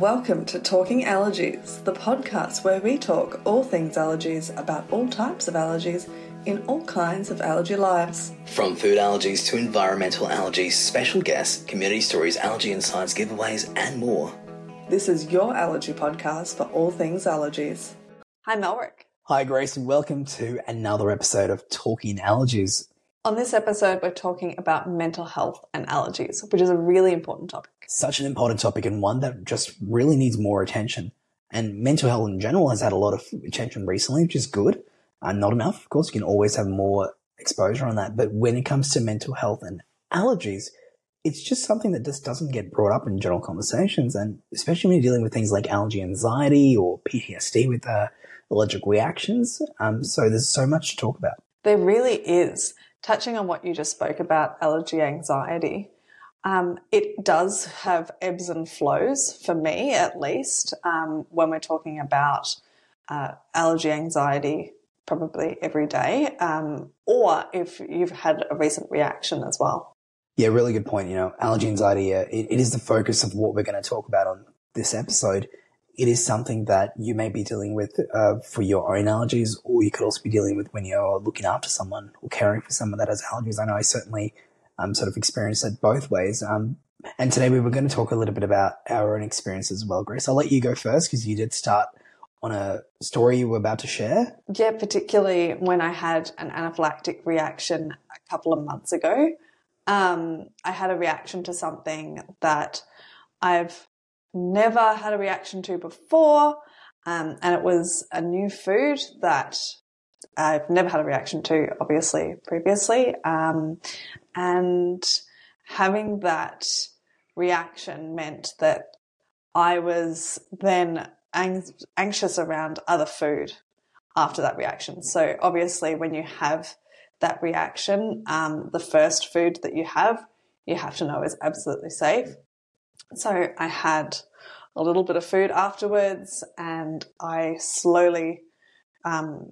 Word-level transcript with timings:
Welcome 0.00 0.46
to 0.46 0.58
Talking 0.58 1.04
Allergies, 1.04 1.84
the 1.84 1.92
podcast 1.92 2.64
where 2.64 2.80
we 2.80 2.96
talk 2.96 3.38
all 3.44 3.62
things 3.62 3.98
allergies 3.98 4.48
about 4.58 4.90
all 4.90 5.06
types 5.06 5.46
of 5.46 5.52
allergies 5.52 6.08
in 6.46 6.62
all 6.68 6.82
kinds 6.86 7.30
of 7.30 7.42
allergy 7.42 7.76
lives. 7.76 8.32
From 8.46 8.76
food 8.76 8.96
allergies 8.96 9.46
to 9.48 9.58
environmental 9.58 10.26
allergies, 10.28 10.72
special 10.72 11.20
guests, 11.20 11.66
community 11.66 12.00
stories, 12.00 12.38
allergy 12.38 12.72
insights, 12.72 13.12
giveaways, 13.12 13.70
and 13.76 13.98
more. 13.98 14.32
This 14.88 15.06
is 15.06 15.30
your 15.30 15.54
allergy 15.54 15.92
podcast 15.92 16.56
for 16.56 16.64
all 16.72 16.90
things 16.90 17.26
allergies. 17.26 17.92
Hi, 18.46 18.56
Melrick. 18.56 19.06
Hi, 19.24 19.44
Grace, 19.44 19.76
and 19.76 19.86
welcome 19.86 20.24
to 20.24 20.60
another 20.66 21.10
episode 21.10 21.50
of 21.50 21.68
Talking 21.68 22.16
Allergies. 22.16 22.89
On 23.22 23.36
this 23.36 23.52
episode, 23.52 24.00
we're 24.02 24.12
talking 24.12 24.54
about 24.56 24.88
mental 24.88 25.26
health 25.26 25.62
and 25.74 25.86
allergies, 25.88 26.50
which 26.50 26.62
is 26.62 26.70
a 26.70 26.76
really 26.76 27.12
important 27.12 27.50
topic. 27.50 27.70
Such 27.86 28.18
an 28.18 28.24
important 28.24 28.60
topic 28.60 28.86
and 28.86 29.02
one 29.02 29.20
that 29.20 29.44
just 29.44 29.74
really 29.86 30.16
needs 30.16 30.38
more 30.38 30.62
attention. 30.62 31.12
And 31.50 31.80
mental 31.80 32.08
health 32.08 32.30
in 32.30 32.40
general 32.40 32.70
has 32.70 32.80
had 32.80 32.92
a 32.92 32.96
lot 32.96 33.12
of 33.12 33.22
attention 33.46 33.86
recently, 33.86 34.22
which 34.22 34.36
is 34.36 34.46
good. 34.46 34.82
Uh, 35.20 35.32
not 35.32 35.52
enough, 35.52 35.82
of 35.82 35.90
course, 35.90 36.08
you 36.08 36.18
can 36.18 36.22
always 36.22 36.56
have 36.56 36.66
more 36.66 37.12
exposure 37.38 37.84
on 37.84 37.96
that. 37.96 38.16
But 38.16 38.32
when 38.32 38.56
it 38.56 38.62
comes 38.62 38.90
to 38.92 39.02
mental 39.02 39.34
health 39.34 39.60
and 39.62 39.82
allergies, 40.10 40.70
it's 41.22 41.42
just 41.42 41.66
something 41.66 41.92
that 41.92 42.06
just 42.06 42.24
doesn't 42.24 42.52
get 42.52 42.72
brought 42.72 42.96
up 42.96 43.06
in 43.06 43.20
general 43.20 43.42
conversations. 43.42 44.14
And 44.14 44.38
especially 44.54 44.88
when 44.88 44.96
you're 44.96 45.10
dealing 45.10 45.22
with 45.22 45.34
things 45.34 45.52
like 45.52 45.68
allergy 45.68 46.00
anxiety 46.00 46.74
or 46.74 47.00
PTSD 47.00 47.68
with 47.68 47.86
uh, 47.86 48.08
allergic 48.50 48.80
reactions. 48.86 49.60
Um, 49.78 50.04
so 50.04 50.30
there's 50.30 50.48
so 50.48 50.66
much 50.66 50.92
to 50.92 50.96
talk 50.96 51.18
about. 51.18 51.34
There 51.64 51.76
really 51.76 52.14
is 52.14 52.72
touching 53.02 53.36
on 53.36 53.46
what 53.46 53.64
you 53.64 53.74
just 53.74 53.92
spoke 53.92 54.20
about, 54.20 54.56
allergy 54.60 55.00
anxiety, 55.00 55.90
um, 56.44 56.78
it 56.90 57.22
does 57.24 57.66
have 57.66 58.10
ebbs 58.20 58.48
and 58.48 58.68
flows 58.68 59.40
for 59.44 59.54
me, 59.54 59.94
at 59.94 60.18
least, 60.18 60.74
um, 60.84 61.26
when 61.30 61.50
we're 61.50 61.58
talking 61.60 62.00
about 62.00 62.56
uh, 63.08 63.32
allergy 63.54 63.90
anxiety, 63.90 64.72
probably 65.06 65.58
every 65.60 65.86
day, 65.86 66.36
um, 66.38 66.90
or 67.06 67.44
if 67.52 67.80
you've 67.80 68.12
had 68.12 68.44
a 68.50 68.54
recent 68.54 68.90
reaction 68.90 69.42
as 69.42 69.58
well. 69.60 69.96
Yeah, 70.36 70.48
really 70.48 70.72
good 70.72 70.86
point. 70.86 71.08
You 71.08 71.16
know, 71.16 71.34
allergy 71.38 71.68
anxiety, 71.68 72.14
uh, 72.14 72.20
it, 72.30 72.46
it 72.50 72.60
is 72.60 72.72
the 72.72 72.78
focus 72.78 73.22
of 73.22 73.34
what 73.34 73.54
we're 73.54 73.62
going 73.64 73.82
to 73.82 73.86
talk 73.86 74.08
about 74.08 74.26
on 74.26 74.46
this 74.74 74.94
episode. 74.94 75.48
It 76.00 76.08
is 76.08 76.24
something 76.24 76.64
that 76.64 76.94
you 76.96 77.14
may 77.14 77.28
be 77.28 77.44
dealing 77.44 77.74
with 77.74 78.00
uh, 78.14 78.38
for 78.38 78.62
your 78.62 78.96
own 78.96 79.04
allergies, 79.04 79.58
or 79.64 79.82
you 79.82 79.90
could 79.90 80.02
also 80.02 80.22
be 80.22 80.30
dealing 80.30 80.56
with 80.56 80.72
when 80.72 80.86
you're 80.86 81.18
looking 81.18 81.44
after 81.44 81.68
someone 81.68 82.12
or 82.22 82.30
caring 82.30 82.62
for 82.62 82.70
someone 82.70 82.96
that 83.00 83.08
has 83.08 83.22
allergies. 83.30 83.60
I 83.60 83.66
know 83.66 83.74
I 83.74 83.82
certainly 83.82 84.32
um, 84.78 84.94
sort 84.94 85.10
of 85.10 85.18
experienced 85.18 85.62
it 85.62 85.78
both 85.82 86.10
ways. 86.10 86.42
Um, 86.42 86.78
and 87.18 87.30
today 87.30 87.50
we 87.50 87.60
were 87.60 87.68
going 87.68 87.86
to 87.86 87.94
talk 87.94 88.12
a 88.12 88.16
little 88.16 88.32
bit 88.32 88.44
about 88.44 88.76
our 88.88 89.14
own 89.14 89.22
experience 89.22 89.70
as 89.70 89.84
well, 89.84 90.02
Grace. 90.02 90.26
I'll 90.26 90.34
let 90.34 90.50
you 90.50 90.62
go 90.62 90.74
first 90.74 91.10
because 91.10 91.26
you 91.26 91.36
did 91.36 91.52
start 91.52 91.88
on 92.42 92.50
a 92.50 92.80
story 93.02 93.36
you 93.36 93.50
were 93.50 93.58
about 93.58 93.80
to 93.80 93.86
share. 93.86 94.38
Yeah, 94.56 94.70
particularly 94.70 95.52
when 95.52 95.82
I 95.82 95.92
had 95.92 96.30
an 96.38 96.50
anaphylactic 96.50 97.26
reaction 97.26 97.92
a 97.92 98.30
couple 98.30 98.54
of 98.54 98.64
months 98.64 98.92
ago. 98.92 99.32
Um, 99.86 100.46
I 100.64 100.70
had 100.70 100.90
a 100.90 100.96
reaction 100.96 101.42
to 101.42 101.52
something 101.52 102.22
that 102.40 102.82
I've 103.42 103.86
never 104.32 104.94
had 104.94 105.12
a 105.12 105.18
reaction 105.18 105.62
to 105.62 105.78
before. 105.78 106.56
Um, 107.06 107.36
and 107.42 107.54
it 107.54 107.62
was 107.62 108.06
a 108.12 108.20
new 108.20 108.50
food 108.50 109.00
that 109.22 109.56
I've 110.36 110.68
never 110.68 110.88
had 110.88 111.00
a 111.00 111.04
reaction 111.04 111.42
to, 111.44 111.68
obviously, 111.80 112.34
previously. 112.46 113.14
Um, 113.24 113.80
and 114.34 115.02
having 115.66 116.20
that 116.20 116.66
reaction 117.36 118.14
meant 118.14 118.54
that 118.58 118.96
I 119.54 119.78
was 119.78 120.40
then 120.52 121.10
ang- 121.32 121.64
anxious 121.96 122.38
around 122.38 122.78
other 122.86 123.06
food 123.06 123.52
after 124.16 124.42
that 124.42 124.56
reaction. 124.56 125.02
So, 125.02 125.36
obviously, 125.40 125.94
when 125.94 126.14
you 126.14 126.22
have 126.22 126.76
that 127.20 127.42
reaction, 127.42 128.24
um, 128.26 128.70
the 128.72 128.80
first 128.80 129.32
food 129.32 129.58
that 129.62 129.74
you 129.74 129.84
have, 129.84 130.24
you 130.66 130.76
have 130.76 130.96
to 130.96 131.06
know 131.06 131.22
is 131.22 131.36
absolutely 131.42 131.90
safe. 131.90 132.28
So 133.14 133.48
I 133.56 133.66
had 133.66 134.16
a 134.76 134.82
little 134.82 135.02
bit 135.02 135.16
of 135.16 135.24
food 135.24 135.50
afterwards 135.50 136.44
and 136.56 137.04
I 137.20 137.56
slowly 137.58 138.42
um, 139.04 139.50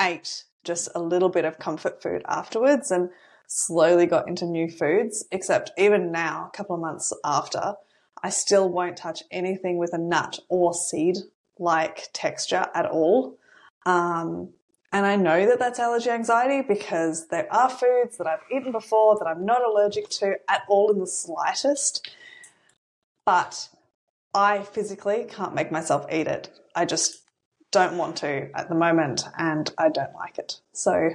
ate 0.00 0.44
just 0.64 0.88
a 0.94 1.00
little 1.00 1.28
bit 1.28 1.44
of 1.44 1.58
comfort 1.58 2.02
food 2.02 2.22
afterwards 2.28 2.90
and 2.90 3.10
slowly 3.46 4.06
got 4.06 4.28
into 4.28 4.44
new 4.44 4.68
foods. 4.68 5.24
Except 5.30 5.70
even 5.78 6.12
now, 6.12 6.50
a 6.52 6.56
couple 6.56 6.74
of 6.74 6.82
months 6.82 7.12
after, 7.24 7.74
I 8.22 8.30
still 8.30 8.68
won't 8.68 8.96
touch 8.96 9.22
anything 9.30 9.78
with 9.78 9.94
a 9.94 9.98
nut 9.98 10.40
or 10.48 10.74
seed 10.74 11.16
like 11.58 12.08
texture 12.12 12.66
at 12.74 12.86
all. 12.86 13.38
Um, 13.86 14.50
and 14.92 15.06
I 15.06 15.16
know 15.16 15.46
that 15.46 15.58
that's 15.58 15.78
allergy 15.78 16.10
anxiety 16.10 16.66
because 16.66 17.28
there 17.28 17.46
are 17.52 17.70
foods 17.70 18.18
that 18.18 18.26
I've 18.26 18.40
eaten 18.50 18.72
before 18.72 19.16
that 19.18 19.26
I'm 19.26 19.46
not 19.46 19.62
allergic 19.64 20.08
to 20.10 20.36
at 20.48 20.62
all 20.68 20.90
in 20.90 20.98
the 20.98 21.06
slightest 21.06 22.10
but 23.30 23.68
I 24.34 24.62
physically 24.64 25.24
can't 25.28 25.54
make 25.54 25.70
myself 25.70 26.04
eat 26.10 26.26
it. 26.26 26.50
I 26.74 26.84
just 26.84 27.22
don't 27.70 27.96
want 27.96 28.16
to 28.16 28.50
at 28.56 28.68
the 28.68 28.74
moment 28.74 29.22
and 29.38 29.72
I 29.78 29.88
don't 29.88 30.12
like 30.16 30.38
it. 30.38 30.60
So, 30.72 31.10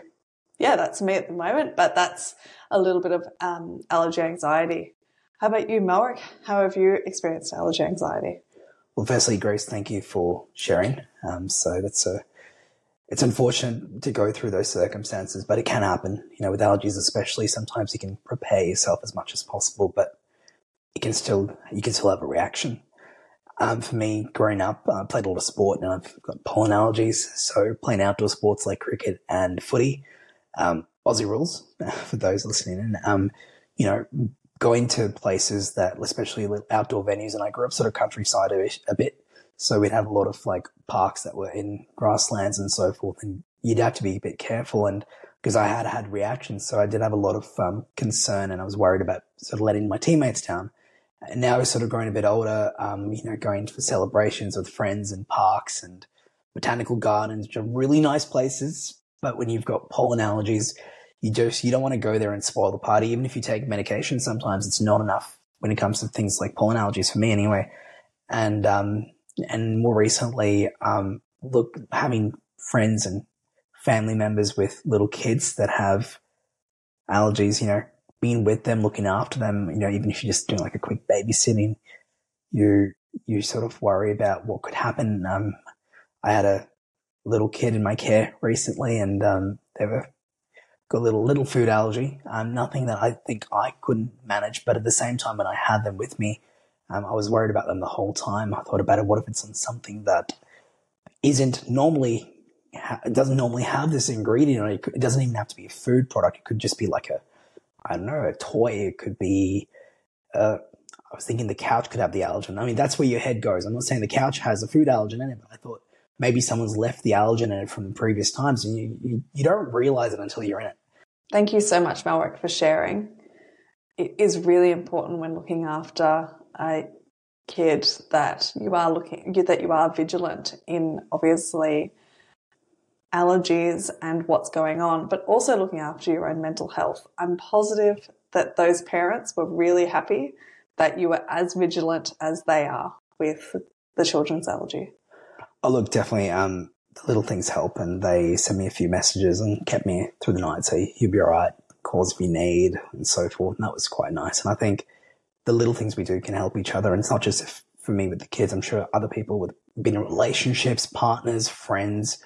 yeah, 0.57 0.77
that's 0.77 1.01
me 1.01 1.15
at 1.15 1.27
the 1.27 1.33
moment, 1.33 1.75
but 1.75 1.93
that's 1.93 2.35
a 2.71 2.79
little 2.79 3.01
bit 3.01 3.11
of 3.11 3.27
um, 3.41 3.81
allergy 3.89 4.21
anxiety. 4.21 4.95
How 5.41 5.47
about 5.47 5.69
you, 5.69 5.81
Melrick? 5.81 6.21
How 6.45 6.61
have 6.61 6.77
you 6.77 6.99
experienced 7.05 7.51
allergy 7.51 7.83
anxiety? 7.83 8.39
Well, 8.95 9.05
firstly, 9.05 9.35
Grace, 9.35 9.65
thank 9.65 9.91
you 9.91 10.01
for 10.01 10.45
sharing. 10.53 11.01
Um, 11.29 11.49
so 11.49 11.81
that's 11.81 12.07
a, 12.07 12.23
it's 13.09 13.23
unfortunate 13.23 14.03
to 14.03 14.13
go 14.13 14.31
through 14.31 14.51
those 14.51 14.69
circumstances, 14.69 15.43
but 15.43 15.59
it 15.59 15.65
can 15.65 15.81
happen. 15.81 16.23
You 16.39 16.45
know, 16.45 16.51
with 16.51 16.61
allergies, 16.61 16.97
especially, 16.97 17.47
sometimes 17.47 17.93
you 17.93 17.99
can 17.99 18.17
prepare 18.23 18.63
yourself 18.63 19.01
as 19.03 19.13
much 19.13 19.33
as 19.33 19.43
possible, 19.43 19.91
but 19.93 20.14
you 20.95 21.01
can 21.01 21.13
still 21.13 21.55
you 21.71 21.81
can 21.81 21.93
still 21.93 22.09
have 22.09 22.21
a 22.21 22.27
reaction. 22.27 22.81
Um, 23.57 23.81
for 23.81 23.95
me, 23.95 24.27
growing 24.33 24.59
up, 24.59 24.87
I 24.91 25.03
played 25.05 25.25
a 25.25 25.29
lot 25.29 25.37
of 25.37 25.43
sport 25.43 25.79
and 25.81 25.89
I've 25.89 26.21
got 26.21 26.43
pollen 26.43 26.71
allergies. 26.71 27.15
So 27.35 27.73
playing 27.81 28.01
outdoor 28.01 28.27
sports 28.27 28.65
like 28.65 28.79
cricket 28.79 29.21
and 29.29 29.63
footy, 29.63 30.03
um, 30.57 30.87
Aussie 31.05 31.27
rules 31.27 31.65
for 31.93 32.17
those 32.17 32.45
listening 32.45 32.79
in, 32.79 32.97
um, 33.05 33.31
you 33.77 33.85
know, 33.85 34.05
going 34.59 34.87
to 34.89 35.09
places 35.09 35.73
that, 35.75 35.97
especially 36.01 36.47
outdoor 36.69 37.05
venues, 37.05 37.33
and 37.33 37.43
I 37.43 37.49
grew 37.49 37.65
up 37.65 37.73
sort 37.73 37.87
of 37.87 37.93
countryside 37.93 38.51
a, 38.51 38.69
a 38.89 38.95
bit. 38.95 39.21
So 39.57 39.79
we'd 39.79 39.91
have 39.91 40.05
a 40.05 40.13
lot 40.13 40.27
of 40.27 40.45
like 40.45 40.67
parks 40.87 41.23
that 41.23 41.35
were 41.35 41.49
in 41.49 41.85
grasslands 41.95 42.59
and 42.59 42.71
so 42.71 42.91
forth. 42.91 43.17
And 43.21 43.43
you'd 43.61 43.79
have 43.79 43.93
to 43.95 44.03
be 44.03 44.17
a 44.17 44.19
bit 44.19 44.37
careful. 44.37 44.85
And 44.85 45.05
because 45.41 45.55
I 45.55 45.67
had 45.67 45.85
had 45.85 46.11
reactions, 46.11 46.65
so 46.65 46.79
I 46.79 46.87
did 46.87 47.01
have 47.01 47.13
a 47.13 47.17
lot 47.17 47.35
of 47.35 47.47
um, 47.57 47.85
concern 47.95 48.51
and 48.51 48.61
I 48.61 48.65
was 48.65 48.75
worried 48.75 49.01
about 49.01 49.23
sort 49.37 49.59
of 49.59 49.61
letting 49.61 49.87
my 49.87 49.97
teammates 49.97 50.41
down. 50.41 50.71
And 51.29 51.41
now 51.41 51.57
we're 51.57 51.65
sort 51.65 51.83
of 51.83 51.89
growing 51.89 52.07
a 52.07 52.11
bit 52.11 52.25
older, 52.25 52.71
um, 52.79 53.11
you 53.11 53.23
know, 53.23 53.35
going 53.35 53.67
for 53.67 53.81
celebrations 53.81 54.57
with 54.57 54.69
friends 54.69 55.11
and 55.11 55.27
parks 55.27 55.83
and 55.83 56.05
botanical 56.53 56.95
gardens, 56.95 57.47
which 57.47 57.57
are 57.57 57.63
really 57.63 57.99
nice 57.99 58.25
places. 58.25 58.99
But 59.21 59.37
when 59.37 59.49
you've 59.49 59.65
got 59.65 59.89
pollen 59.89 60.19
allergies, 60.19 60.75
you 61.21 61.31
just, 61.31 61.63
you 61.63 61.71
don't 61.71 61.81
want 61.81 61.93
to 61.93 61.99
go 61.99 62.19
there 62.19 62.33
and 62.33 62.43
spoil 62.43 62.71
the 62.71 62.77
party. 62.77 63.07
Even 63.07 63.25
if 63.25 63.35
you 63.35 63.41
take 63.41 63.67
medication, 63.67 64.19
sometimes 64.19 64.67
it's 64.67 64.81
not 64.81 65.01
enough 65.01 65.39
when 65.59 65.71
it 65.71 65.77
comes 65.77 65.99
to 65.99 66.07
things 66.07 66.37
like 66.39 66.55
pollen 66.55 66.77
allergies 66.77 67.11
for 67.11 67.19
me 67.19 67.31
anyway. 67.31 67.69
And, 68.29 68.65
um, 68.65 69.05
and 69.49 69.81
more 69.81 69.95
recently, 69.95 70.69
um, 70.81 71.21
look, 71.41 71.75
having 71.91 72.33
friends 72.71 73.05
and 73.05 73.23
family 73.83 74.15
members 74.15 74.55
with 74.57 74.81
little 74.85 75.07
kids 75.07 75.55
that 75.55 75.69
have 75.69 76.19
allergies, 77.09 77.61
you 77.61 77.67
know, 77.67 77.83
being 78.25 78.43
with 78.43 78.63
them, 78.63 78.81
looking 78.81 79.05
after 79.05 79.37
them, 79.37 79.69
you 79.69 79.77
know, 79.77 79.87
even 79.87 80.09
if 80.09 80.23
you're 80.23 80.33
just 80.33 80.47
doing 80.47 80.59
like 80.59 80.73
a 80.73 80.79
quick 80.79 81.07
babysitting, 81.07 81.75
you, 82.51 82.91
you 83.27 83.39
sort 83.43 83.63
of 83.63 83.79
worry 83.83 84.11
about 84.11 84.47
what 84.47 84.63
could 84.63 84.73
happen. 84.73 85.23
Um, 85.29 85.53
I 86.23 86.31
had 86.31 86.45
a 86.45 86.67
little 87.23 87.49
kid 87.49 87.75
in 87.75 87.83
my 87.83 87.93
care 87.93 88.33
recently 88.41 88.97
and, 88.97 89.21
um, 89.21 89.59
they 89.77 89.85
were 89.85 90.07
got 90.89 90.97
a 90.97 91.05
little, 91.07 91.23
little 91.23 91.45
food 91.45 91.69
allergy. 91.69 92.19
Um, 92.27 92.55
nothing 92.55 92.87
that 92.87 92.97
I 92.99 93.11
think 93.27 93.45
I 93.53 93.73
couldn't 93.79 94.11
manage, 94.25 94.65
but 94.65 94.75
at 94.75 94.83
the 94.83 94.91
same 94.91 95.17
time, 95.17 95.37
when 95.37 95.45
I 95.45 95.53
had 95.55 95.83
them 95.83 95.97
with 95.97 96.17
me, 96.17 96.41
um, 96.89 97.05
I 97.05 97.11
was 97.11 97.29
worried 97.29 97.51
about 97.51 97.67
them 97.67 97.79
the 97.79 97.85
whole 97.85 98.13
time. 98.13 98.55
I 98.55 98.61
thought 98.63 98.81
about 98.81 98.97
it. 98.97 99.05
What 99.05 99.19
if 99.19 99.27
it's 99.27 99.45
on 99.45 99.53
something 99.53 100.05
that 100.05 100.31
isn't 101.21 101.69
normally, 101.69 102.33
doesn't 103.11 103.37
normally 103.37 103.63
have 103.63 103.91
this 103.91 104.09
ingredient? 104.09 104.87
It 104.95 104.99
doesn't 104.99 105.21
even 105.21 105.35
have 105.35 105.49
to 105.49 105.55
be 105.55 105.67
a 105.67 105.69
food 105.69 106.09
product. 106.09 106.37
It 106.37 106.43
could 106.43 106.57
just 106.57 106.79
be 106.79 106.87
like 106.87 107.11
a, 107.11 107.21
I 107.85 107.97
don't 107.97 108.05
know, 108.05 108.27
a 108.27 108.33
toy. 108.33 108.87
It 108.87 108.97
could 108.97 109.17
be, 109.19 109.67
uh, 110.33 110.57
I 111.11 111.15
was 111.15 111.25
thinking 111.25 111.47
the 111.47 111.55
couch 111.55 111.89
could 111.89 111.99
have 111.99 112.11
the 112.11 112.21
allergen. 112.21 112.59
I 112.59 112.65
mean, 112.65 112.75
that's 112.75 112.97
where 112.97 113.07
your 113.07 113.19
head 113.19 113.41
goes. 113.41 113.65
I'm 113.65 113.73
not 113.73 113.83
saying 113.83 114.01
the 114.01 114.07
couch 114.07 114.39
has 114.39 114.63
a 114.63 114.67
food 114.67 114.87
allergen 114.87 115.21
in 115.21 115.29
it, 115.31 115.37
but 115.41 115.49
I 115.51 115.57
thought 115.57 115.81
maybe 116.19 116.41
someone's 116.41 116.77
left 116.77 117.03
the 117.03 117.11
allergen 117.11 117.45
in 117.45 117.53
it 117.53 117.69
from 117.69 117.93
previous 117.93 118.31
times 118.31 118.65
and 118.65 118.77
you, 118.77 118.97
you, 119.01 119.23
you 119.33 119.43
don't 119.43 119.73
realize 119.73 120.13
it 120.13 120.19
until 120.19 120.43
you're 120.43 120.61
in 120.61 120.67
it. 120.67 120.77
Thank 121.31 121.53
you 121.53 121.59
so 121.59 121.79
much, 121.79 122.05
Melrick, 122.05 122.39
for 122.39 122.47
sharing. 122.47 123.09
It 123.97 124.15
is 124.19 124.39
really 124.39 124.71
important 124.71 125.19
when 125.19 125.35
looking 125.35 125.65
after 125.65 126.29
a 126.59 126.85
kid 127.47 127.87
that 128.11 128.51
you 128.59 128.73
are 128.73 128.91
looking 128.91 129.33
that 129.45 129.61
you 129.61 129.71
are 129.71 129.93
vigilant 129.93 130.55
in 130.67 130.99
obviously 131.11 131.91
allergies 133.15 133.89
and 134.01 134.27
what's 134.27 134.49
going 134.49 134.81
on, 134.81 135.07
but 135.07 135.23
also 135.25 135.55
looking 135.55 135.79
after 135.79 136.11
your 136.11 136.29
own 136.29 136.41
mental 136.41 136.67
health. 136.67 137.07
I'm 137.17 137.37
positive 137.37 138.09
that 138.33 138.57
those 138.57 138.81
parents 138.81 139.33
were 139.37 139.45
really 139.45 139.85
happy 139.85 140.33
that 140.77 140.99
you 140.99 141.07
were 141.07 141.23
as 141.29 141.53
vigilant 141.53 142.13
as 142.19 142.43
they 142.45 142.65
are 142.65 142.95
with 143.17 143.55
the 143.95 144.03
children's 144.03 144.49
allergy. 144.49 144.91
Oh, 145.63 145.69
look, 145.69 145.89
definitely. 145.89 146.29
Um, 146.29 146.71
the 146.95 147.07
little 147.07 147.23
things 147.23 147.47
help, 147.49 147.77
and 147.77 148.03
they 148.03 148.35
sent 148.35 148.59
me 148.59 148.67
a 148.67 148.71
few 148.71 148.89
messages 148.89 149.39
and 149.39 149.65
kept 149.65 149.85
me 149.85 150.09
through 150.21 150.33
the 150.33 150.41
night. 150.41 150.65
Say 150.65 150.93
you'll 150.97 151.11
be 151.11 151.21
all 151.21 151.29
right, 151.29 151.53
calls 151.83 152.13
if 152.13 152.19
you 152.19 152.27
need, 152.27 152.73
and 152.91 153.07
so 153.07 153.29
forth. 153.29 153.57
And 153.57 153.65
that 153.65 153.73
was 153.73 153.87
quite 153.87 154.11
nice. 154.11 154.43
And 154.43 154.51
I 154.51 154.55
think 154.55 154.85
the 155.45 155.53
little 155.53 155.73
things 155.73 155.95
we 155.95 156.03
do 156.03 156.19
can 156.19 156.33
help 156.33 156.57
each 156.57 156.75
other. 156.75 156.91
And 156.91 156.99
it's 156.99 157.11
not 157.11 157.21
just 157.21 157.63
for 157.79 157.93
me 157.93 158.09
with 158.09 158.19
the 158.19 158.27
kids. 158.27 158.51
I'm 158.51 158.61
sure 158.61 158.89
other 158.93 159.07
people 159.07 159.39
with 159.39 159.55
been 159.81 159.95
in 159.95 160.01
relationships, 160.01 160.85
partners, 160.85 161.47
friends, 161.47 162.17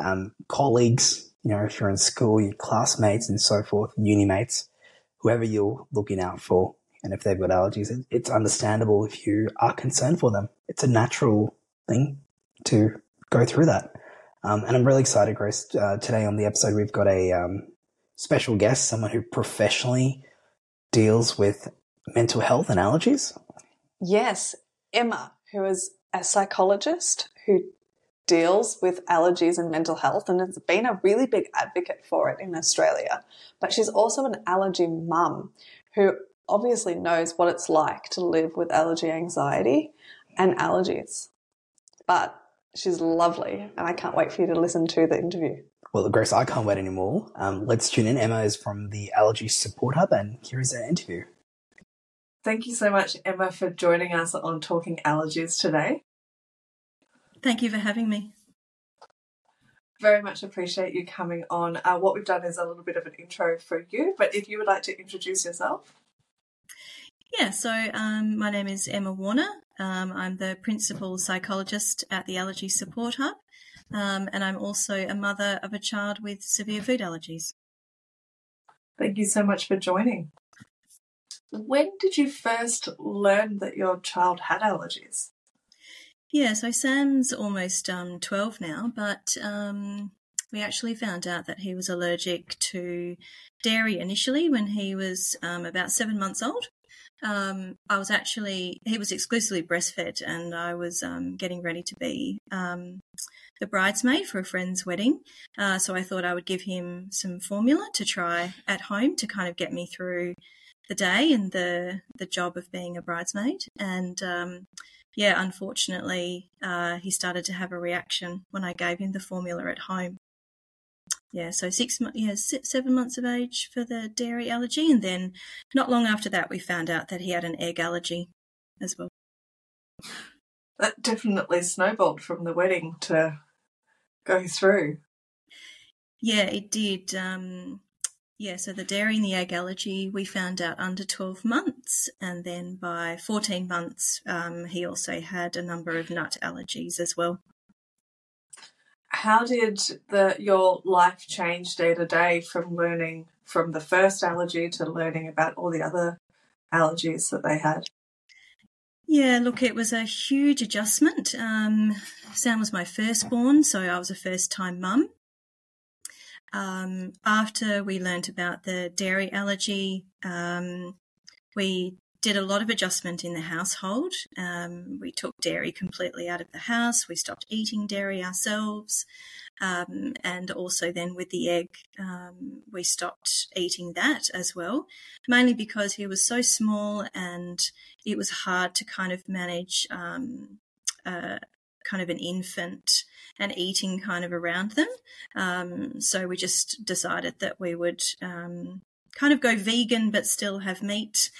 um, 0.00 0.32
colleagues. 0.48 1.30
You 1.44 1.52
know, 1.52 1.64
if 1.64 1.80
you're 1.80 1.90
in 1.90 1.96
school, 1.96 2.40
your 2.40 2.54
classmates 2.54 3.28
and 3.28 3.40
so 3.40 3.62
forth, 3.62 3.92
uni 3.96 4.24
mates, 4.24 4.68
whoever 5.18 5.44
you're 5.44 5.86
looking 5.92 6.20
out 6.20 6.40
for, 6.40 6.74
and 7.02 7.12
if 7.12 7.22
they've 7.22 7.38
got 7.38 7.50
allergies, 7.50 7.90
it, 7.90 8.06
it's 8.10 8.30
understandable 8.30 9.04
if 9.04 9.26
you 9.26 9.48
are 9.60 9.72
concerned 9.72 10.20
for 10.20 10.30
them. 10.30 10.48
It's 10.68 10.82
a 10.82 10.88
natural 10.88 11.56
thing 11.88 12.20
to 12.64 13.00
go 13.30 13.44
through 13.44 13.66
that. 13.66 13.92
Um, 14.44 14.64
and 14.64 14.76
I'm 14.76 14.84
really 14.84 15.00
excited, 15.00 15.36
Grace. 15.36 15.74
Uh, 15.74 15.96
today 15.98 16.24
on 16.24 16.36
the 16.36 16.44
episode, 16.44 16.74
we've 16.74 16.92
got 16.92 17.08
a 17.08 17.32
um, 17.32 17.68
special 18.16 18.56
guest, 18.56 18.88
someone 18.88 19.10
who 19.10 19.22
professionally 19.22 20.22
deals 20.92 21.38
with 21.38 21.68
mental 22.14 22.40
health 22.40 22.70
and 22.70 22.78
allergies. 22.78 23.36
Yes, 24.00 24.54
Emma, 24.92 25.32
who 25.52 25.64
is 25.64 25.90
a 26.12 26.24
psychologist 26.24 27.28
who 27.46 27.62
deals 28.28 28.78
with 28.80 29.04
allergies 29.06 29.58
and 29.58 29.70
mental 29.70 29.96
health 29.96 30.28
and 30.28 30.40
has 30.40 30.58
been 30.58 30.86
a 30.86 31.00
really 31.02 31.26
big 31.26 31.46
advocate 31.54 32.04
for 32.08 32.28
it 32.28 32.38
in 32.40 32.54
Australia. 32.54 33.24
But 33.60 33.72
she's 33.72 33.88
also 33.88 34.24
an 34.26 34.36
allergy 34.46 34.86
mum 34.86 35.50
who 35.96 36.12
obviously 36.48 36.94
knows 36.94 37.36
what 37.36 37.48
it's 37.48 37.68
like 37.68 38.04
to 38.10 38.24
live 38.24 38.52
with 38.54 38.70
allergy 38.70 39.10
anxiety 39.10 39.90
and 40.36 40.56
allergies. 40.58 41.30
But 42.06 42.40
she's 42.76 43.00
lovely, 43.00 43.70
and 43.76 43.86
I 43.86 43.92
can't 43.94 44.14
wait 44.14 44.30
for 44.30 44.42
you 44.42 44.54
to 44.54 44.60
listen 44.60 44.86
to 44.88 45.06
the 45.06 45.18
interview. 45.18 45.62
Well, 45.92 46.08
Grace, 46.10 46.32
I 46.32 46.44
can't 46.44 46.66
wait 46.66 46.78
anymore. 46.78 47.30
Um, 47.34 47.66
let's 47.66 47.90
tune 47.90 48.06
in. 48.06 48.18
Emma 48.18 48.42
is 48.42 48.54
from 48.54 48.90
the 48.90 49.10
Allergy 49.16 49.48
Support 49.48 49.96
Hub, 49.96 50.12
and 50.12 50.38
here 50.42 50.60
is 50.60 50.74
our 50.74 50.86
interview. 50.86 51.24
Thank 52.44 52.66
you 52.66 52.74
so 52.74 52.90
much, 52.90 53.16
Emma, 53.24 53.50
for 53.50 53.70
joining 53.70 54.12
us 54.12 54.34
on 54.34 54.60
Talking 54.60 55.00
Allergies 55.04 55.58
today. 55.58 56.04
Thank 57.42 57.62
you 57.62 57.70
for 57.70 57.78
having 57.78 58.08
me. 58.08 58.32
Very 60.00 60.22
much 60.22 60.42
appreciate 60.42 60.94
you 60.94 61.04
coming 61.04 61.44
on. 61.50 61.80
Uh, 61.84 61.98
what 61.98 62.14
we've 62.14 62.24
done 62.24 62.44
is 62.44 62.56
a 62.56 62.64
little 62.64 62.84
bit 62.84 62.96
of 62.96 63.06
an 63.06 63.14
intro 63.18 63.58
for 63.58 63.84
you, 63.90 64.14
but 64.16 64.34
if 64.34 64.48
you 64.48 64.58
would 64.58 64.66
like 64.66 64.82
to 64.84 64.98
introduce 64.98 65.44
yourself. 65.44 65.92
Yeah, 67.36 67.50
so 67.50 67.70
um, 67.94 68.38
my 68.38 68.50
name 68.50 68.68
is 68.68 68.88
Emma 68.88 69.12
Warner. 69.12 69.48
Um, 69.78 70.12
I'm 70.12 70.36
the 70.36 70.56
principal 70.62 71.18
psychologist 71.18 72.04
at 72.10 72.26
the 72.26 72.36
Allergy 72.36 72.68
Support 72.68 73.16
Hub, 73.16 73.36
um, 73.92 74.28
and 74.32 74.44
I'm 74.44 74.56
also 74.56 75.06
a 75.06 75.14
mother 75.14 75.58
of 75.62 75.72
a 75.72 75.78
child 75.78 76.22
with 76.22 76.42
severe 76.42 76.80
food 76.80 77.00
allergies. 77.00 77.54
Thank 78.98 79.18
you 79.18 79.24
so 79.24 79.42
much 79.42 79.66
for 79.66 79.76
joining. 79.76 80.30
When 81.50 81.90
did 82.00 82.18
you 82.18 82.30
first 82.30 82.88
learn 82.98 83.58
that 83.58 83.76
your 83.76 84.00
child 84.00 84.40
had 84.40 84.60
allergies? 84.60 85.30
Yeah, 86.32 86.52
so 86.52 86.70
Sam's 86.70 87.32
almost 87.32 87.88
um, 87.88 88.20
12 88.20 88.60
now, 88.60 88.92
but 88.94 89.34
um, 89.42 90.12
we 90.52 90.60
actually 90.60 90.94
found 90.94 91.26
out 91.26 91.46
that 91.46 91.60
he 91.60 91.74
was 91.74 91.88
allergic 91.88 92.58
to 92.58 93.16
dairy 93.62 93.98
initially 93.98 94.50
when 94.50 94.68
he 94.68 94.94
was 94.94 95.36
um, 95.42 95.64
about 95.64 95.90
seven 95.90 96.18
months 96.18 96.42
old. 96.42 96.68
Um, 97.22 97.76
I 97.88 97.98
was 97.98 98.10
actually, 98.10 98.80
he 98.84 98.98
was 98.98 99.10
exclusively 99.10 99.62
breastfed, 99.62 100.22
and 100.24 100.54
I 100.54 100.74
was 100.74 101.02
um, 101.02 101.36
getting 101.36 101.62
ready 101.62 101.82
to 101.82 101.94
be 101.98 102.38
um, 102.52 103.00
the 103.58 103.66
bridesmaid 103.66 104.26
for 104.26 104.38
a 104.38 104.44
friend's 104.44 104.86
wedding. 104.86 105.20
Uh, 105.56 105.78
so 105.78 105.94
I 105.94 106.02
thought 106.02 106.24
I 106.24 106.34
would 106.34 106.46
give 106.46 106.62
him 106.62 107.08
some 107.10 107.40
formula 107.40 107.88
to 107.94 108.04
try 108.04 108.54
at 108.68 108.82
home 108.82 109.16
to 109.16 109.26
kind 109.26 109.48
of 109.48 109.56
get 109.56 109.72
me 109.72 109.86
through 109.86 110.34
the 110.88 110.94
day 110.94 111.32
and 111.32 111.52
the 111.52 112.00
the 112.14 112.24
job 112.24 112.56
of 112.56 112.70
being 112.70 112.96
a 112.96 113.02
bridesmaid. 113.02 113.64
And 113.78 114.22
um, 114.22 114.66
yeah, 115.16 115.40
unfortunately, 115.42 116.50
uh, 116.62 116.96
he 116.96 117.10
started 117.10 117.44
to 117.46 117.52
have 117.52 117.72
a 117.72 117.78
reaction 117.78 118.44
when 118.50 118.64
I 118.64 118.72
gave 118.72 118.98
him 118.98 119.12
the 119.12 119.20
formula 119.20 119.70
at 119.70 119.80
home 119.80 120.18
yeah, 121.30 121.50
so 121.50 121.68
six 121.68 121.98
yeah, 122.14 122.34
seven 122.34 122.94
months 122.94 123.18
of 123.18 123.24
age 123.24 123.68
for 123.72 123.84
the 123.84 124.08
dairy 124.08 124.50
allergy, 124.50 124.90
and 124.90 125.02
then 125.02 125.34
not 125.74 125.90
long 125.90 126.06
after 126.06 126.30
that, 126.30 126.48
we 126.48 126.58
found 126.58 126.88
out 126.88 127.08
that 127.08 127.20
he 127.20 127.30
had 127.30 127.44
an 127.44 127.60
egg 127.60 127.78
allergy 127.78 128.30
as 128.80 128.96
well. 128.98 129.08
That 130.78 131.02
definitely 131.02 131.62
snowballed 131.62 132.22
from 132.22 132.44
the 132.44 132.54
wedding 132.54 132.96
to 133.00 133.40
go 134.24 134.46
through. 134.46 134.98
Yeah, 136.20 136.44
it 136.44 136.70
did. 136.70 137.14
Um, 137.14 137.80
yeah, 138.38 138.56
so 138.56 138.72
the 138.72 138.84
dairy 138.84 139.16
and 139.16 139.24
the 139.24 139.34
egg 139.34 139.52
allergy 139.52 140.08
we 140.08 140.24
found 140.24 140.62
out 140.62 140.78
under 140.78 141.04
12 141.04 141.44
months, 141.44 142.08
and 142.20 142.44
then 142.44 142.76
by 142.76 143.16
14 143.16 143.68
months, 143.68 144.20
um, 144.26 144.66
he 144.66 144.86
also 144.86 145.20
had 145.20 145.56
a 145.56 145.62
number 145.62 145.98
of 145.98 146.10
nut 146.10 146.38
allergies 146.42 146.98
as 147.00 147.16
well 147.16 147.40
how 149.08 149.44
did 149.44 149.80
the 150.10 150.36
your 150.38 150.80
life 150.84 151.26
change 151.26 151.76
day 151.76 151.94
to 151.94 152.06
day 152.06 152.40
from 152.40 152.76
learning 152.76 153.26
from 153.44 153.72
the 153.72 153.80
first 153.80 154.22
allergy 154.22 154.68
to 154.68 154.84
learning 154.84 155.28
about 155.28 155.54
all 155.54 155.70
the 155.70 155.82
other 155.82 156.18
allergies 156.72 157.30
that 157.30 157.42
they 157.42 157.58
had? 157.58 157.84
Yeah, 159.06 159.38
look, 159.42 159.62
it 159.62 159.74
was 159.74 159.92
a 159.92 160.02
huge 160.02 160.60
adjustment. 160.60 161.34
Um, 161.34 161.96
Sam 162.34 162.58
was 162.58 162.74
my 162.74 162.84
firstborn, 162.84 163.64
so 163.64 163.80
I 163.80 163.98
was 163.98 164.10
a 164.10 164.14
first 164.14 164.52
time 164.52 164.80
mum. 164.80 165.08
Um, 166.52 167.12
after 167.24 167.84
we 167.84 167.98
learnt 167.98 168.28
about 168.28 168.64
the 168.64 168.90
dairy 168.94 169.30
allergy, 169.32 170.04
um, 170.24 170.96
we 171.54 171.96
did 172.20 172.36
a 172.36 172.42
lot 172.42 172.62
of 172.62 172.68
adjustment 172.68 173.24
in 173.24 173.34
the 173.34 173.40
household. 173.40 174.12
Um, 174.36 174.98
we 175.00 175.12
took 175.12 175.36
dairy 175.40 175.70
completely 175.70 176.28
out 176.28 176.40
of 176.40 176.50
the 176.52 176.58
house. 176.58 177.08
We 177.08 177.14
stopped 177.14 177.46
eating 177.48 177.86
dairy 177.86 178.24
ourselves. 178.24 179.06
Um, 179.60 180.14
and 180.22 180.50
also 180.50 180.92
then 180.92 181.14
with 181.14 181.30
the 181.30 181.48
egg, 181.48 181.68
um, 181.98 182.62
we 182.72 182.82
stopped 182.82 183.48
eating 183.56 183.92
that 183.94 184.30
as 184.32 184.54
well, 184.54 184.86
mainly 185.26 185.54
because 185.54 185.94
he 185.94 186.06
was 186.06 186.24
so 186.24 186.42
small 186.42 187.06
and 187.14 187.70
it 188.04 188.16
was 188.16 188.30
hard 188.30 188.74
to 188.76 188.84
kind 188.84 189.12
of 189.12 189.28
manage 189.28 189.86
um, 189.90 190.58
uh, 191.04 191.38
kind 191.84 192.02
of 192.02 192.08
an 192.08 192.18
infant 192.18 193.04
and 193.38 193.56
eating 193.56 194.00
kind 194.00 194.24
of 194.24 194.32
around 194.32 194.72
them. 194.72 194.88
Um, 195.34 196.00
so 196.00 196.26
we 196.26 196.36
just 196.36 196.84
decided 196.84 197.34
that 197.38 197.60
we 197.60 197.74
would 197.74 198.02
um, 198.20 198.82
kind 199.18 199.32
of 199.32 199.40
go 199.40 199.56
vegan 199.56 200.10
but 200.10 200.26
still 200.26 200.60
have 200.60 200.82
meat. 200.82 201.30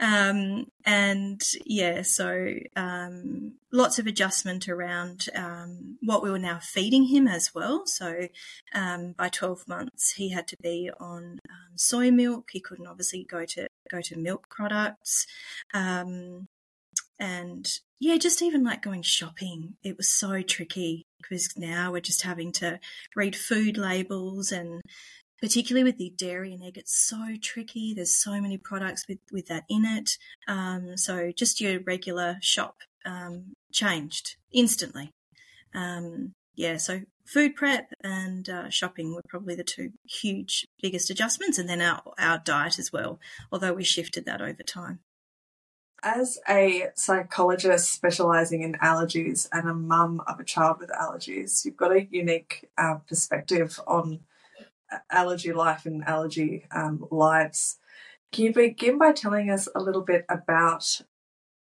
Um, 0.00 0.66
and 0.84 1.42
yeah, 1.64 2.02
so 2.02 2.54
um, 2.74 3.54
lots 3.72 3.98
of 3.98 4.06
adjustment 4.06 4.68
around 4.68 5.28
um, 5.34 5.98
what 6.02 6.22
we 6.22 6.30
were 6.30 6.38
now 6.38 6.58
feeding 6.60 7.04
him 7.04 7.28
as 7.28 7.54
well. 7.54 7.82
So 7.86 8.28
um, 8.74 9.14
by 9.16 9.28
12 9.28 9.68
months, 9.68 10.12
he 10.12 10.30
had 10.30 10.48
to 10.48 10.56
be 10.62 10.90
on 10.98 11.38
soy 11.74 12.10
milk. 12.10 12.48
He 12.52 12.60
couldn't 12.60 12.86
obviously 12.86 13.24
go 13.24 13.44
to 13.44 13.68
go 13.90 14.00
to 14.00 14.18
milk 14.18 14.48
products. 14.48 15.26
Um, 15.74 16.48
and 17.18 17.66
yeah, 17.98 18.16
just 18.16 18.42
even 18.42 18.62
like 18.64 18.82
going 18.82 19.02
shopping, 19.02 19.74
it 19.82 19.96
was 19.96 20.08
so 20.08 20.42
tricky 20.42 21.06
because 21.20 21.56
now 21.56 21.92
we're 21.92 22.00
just 22.00 22.22
having 22.22 22.52
to 22.52 22.78
read 23.14 23.34
food 23.34 23.78
labels 23.78 24.52
and 24.52 24.82
particularly 25.40 25.84
with 25.84 25.98
the 25.98 26.12
dairy 26.16 26.52
and 26.52 26.62
egg, 26.62 26.78
it's 26.78 26.96
so 26.96 27.36
tricky. 27.42 27.94
There's 27.94 28.14
so 28.14 28.40
many 28.40 28.58
products 28.58 29.06
with, 29.08 29.18
with 29.30 29.46
that 29.46 29.64
in 29.68 29.84
it. 29.84 30.10
Um, 30.48 30.96
so 30.96 31.30
just 31.30 31.60
your 31.60 31.80
regular 31.80 32.38
shop 32.40 32.76
um, 33.04 33.54
changed 33.72 34.36
instantly. 34.52 35.10
Um, 35.74 36.32
yeah, 36.54 36.78
so 36.78 37.02
food 37.26 37.54
prep 37.54 37.92
and 38.02 38.48
uh, 38.48 38.70
shopping 38.70 39.14
were 39.14 39.22
probably 39.28 39.54
the 39.54 39.64
two 39.64 39.90
huge 40.04 40.66
biggest 40.82 41.10
adjustments, 41.10 41.58
and 41.58 41.68
then 41.68 41.82
our, 41.82 42.00
our 42.18 42.38
diet 42.38 42.78
as 42.78 42.92
well, 42.92 43.20
although 43.52 43.74
we 43.74 43.84
shifted 43.84 44.24
that 44.24 44.40
over 44.40 44.62
time. 44.62 45.00
As 46.02 46.38
a 46.48 46.88
psychologist 46.94 47.92
specializing 47.92 48.62
in 48.62 48.74
allergies 48.74 49.48
and 49.50 49.68
a 49.68 49.74
mum 49.74 50.22
of 50.26 50.38
a 50.38 50.44
child 50.44 50.78
with 50.78 50.90
allergies, 50.90 51.64
you've 51.64 51.76
got 51.76 51.92
a 51.92 52.06
unique 52.10 52.68
uh, 52.78 52.96
perspective 53.08 53.80
on 53.86 54.20
allergy 55.10 55.52
life 55.52 55.86
and 55.86 56.04
allergy 56.06 56.66
um, 56.70 57.06
lives. 57.10 57.78
Can 58.32 58.44
you 58.44 58.52
begin 58.52 58.98
by 58.98 59.12
telling 59.12 59.50
us 59.50 59.68
a 59.74 59.80
little 59.80 60.02
bit 60.02 60.24
about 60.28 61.00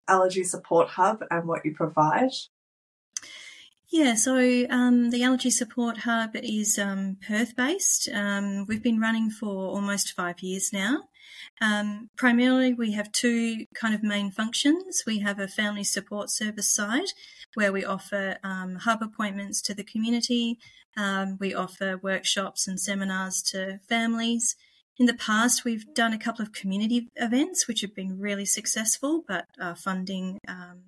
Allergy 0.09 0.45
Support 0.45 0.89
Hub 0.91 1.25
and 1.31 1.47
what 1.47 1.65
you 1.65 1.75
provide? 1.75 2.33
Yeah, 3.89 4.15
so 4.15 4.67
um, 4.71 5.11
the 5.11 5.23
Allergy 5.23 5.51
Support 5.51 5.99
Hub 5.99 6.31
is 6.35 6.79
um, 6.79 7.17
Perth 7.27 7.55
based. 7.55 8.09
Um, 8.13 8.67
we've 8.67 8.83
been 8.83 8.99
running 8.99 9.31
for 9.31 9.69
almost 9.69 10.13
five 10.13 10.41
years 10.41 10.73
now. 10.73 11.05
Um, 11.61 12.11
primarily, 12.17 12.75
we 12.75 12.93
have 12.93 13.13
two 13.13 13.67
kind 13.75 13.95
of 13.95 14.03
main 14.03 14.31
functions. 14.31 15.03
We 15.07 15.21
have 15.21 15.39
a 15.39 15.49
family 15.49 15.85
support 15.85 16.31
service 16.31 16.73
side 16.73 17.13
where 17.55 17.73
we 17.73 17.85
offer 17.85 18.39
um, 18.43 18.77
hub 18.77 19.03
appointments 19.03 19.63
to 19.63 19.75
the 19.75 19.85
community. 19.85 20.59
Um, 20.97 21.37
we 21.41 21.55
offer 21.55 21.97
workshops 21.97 22.67
and 22.69 22.79
seminars 22.79 23.43
to 23.51 23.81
families. 23.89 24.57
In 24.99 25.07
the 25.07 25.15
past, 25.15 25.65
we've 25.65 25.93
done 25.95 26.13
a 26.13 26.19
couple 26.19 26.43
of 26.43 26.53
community 26.53 27.09
events 27.17 27.67
which 27.67 27.81
have 27.81 27.95
been 27.95 28.21
really 28.21 28.45
successful, 28.45 29.25
but 29.27 29.47
funding 29.77 30.39
um, 30.47 30.83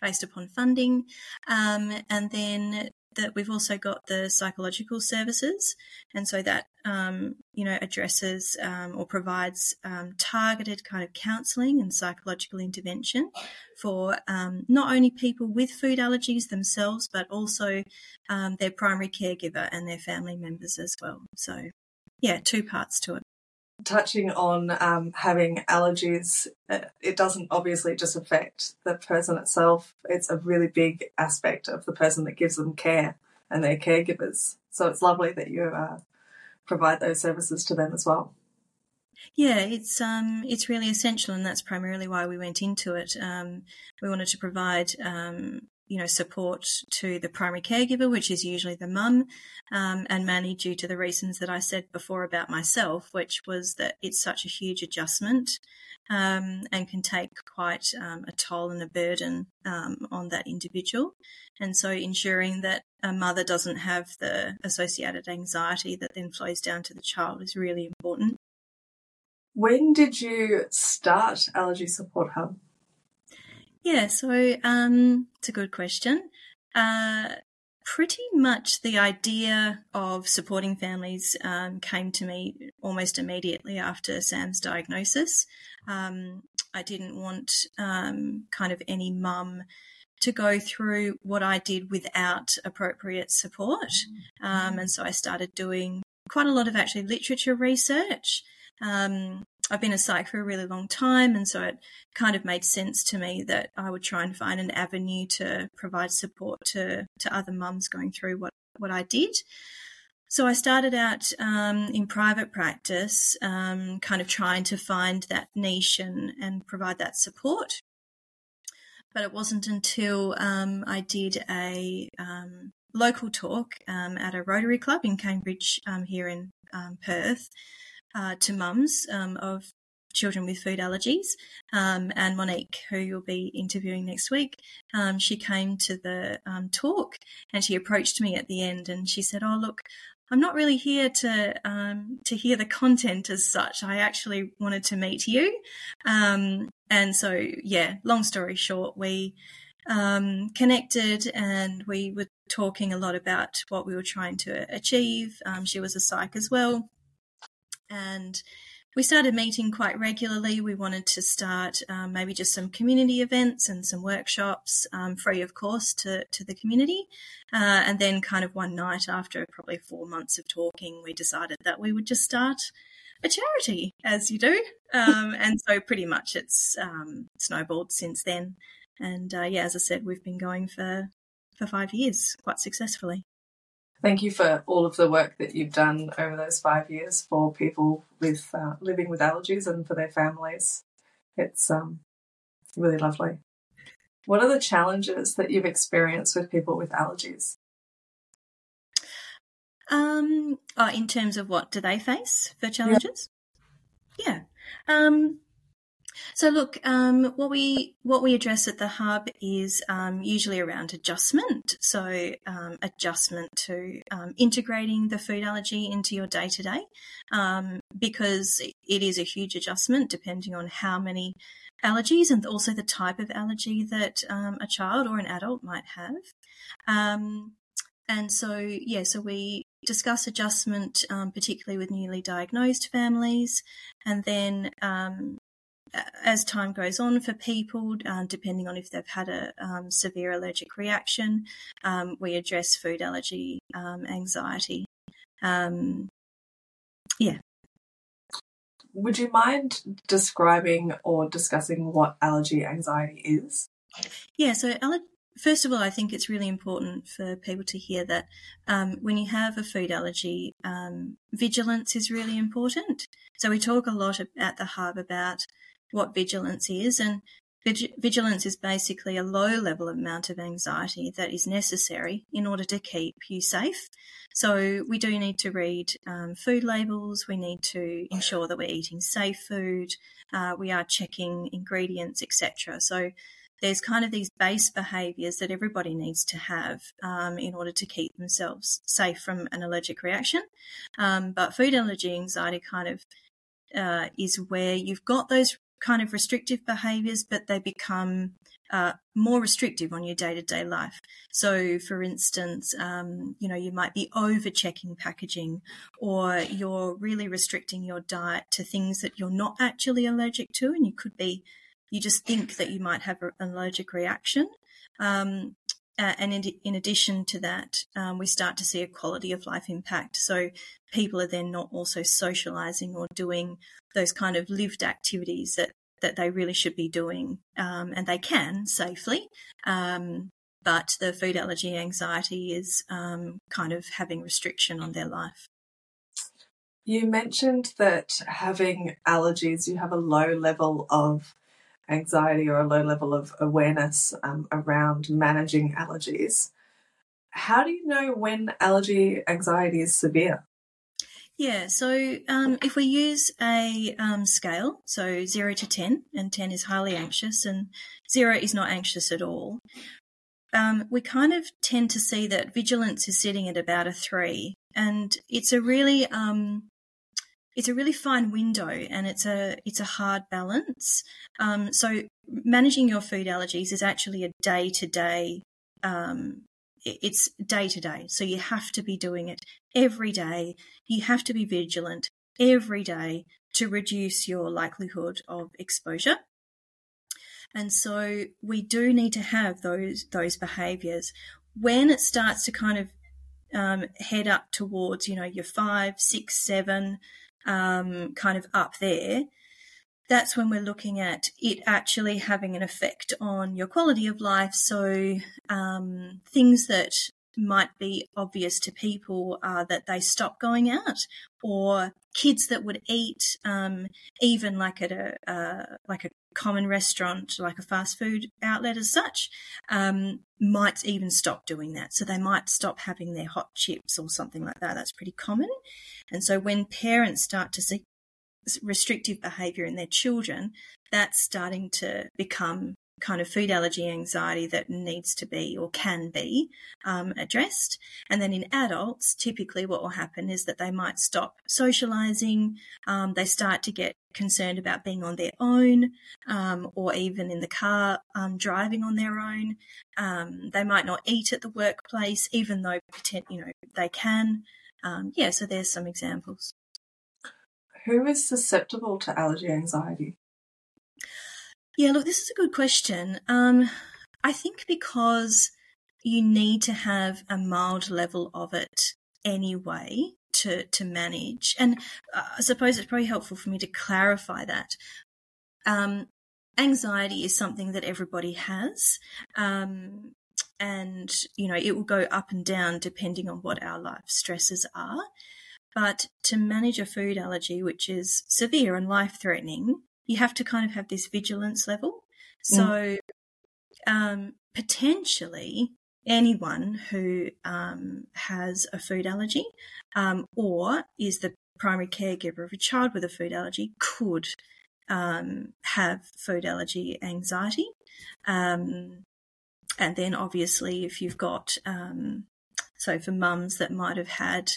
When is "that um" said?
6.42-7.36, 223.84-224.58, 258.06-258.96, 317.40-318.18, 474.46-476.06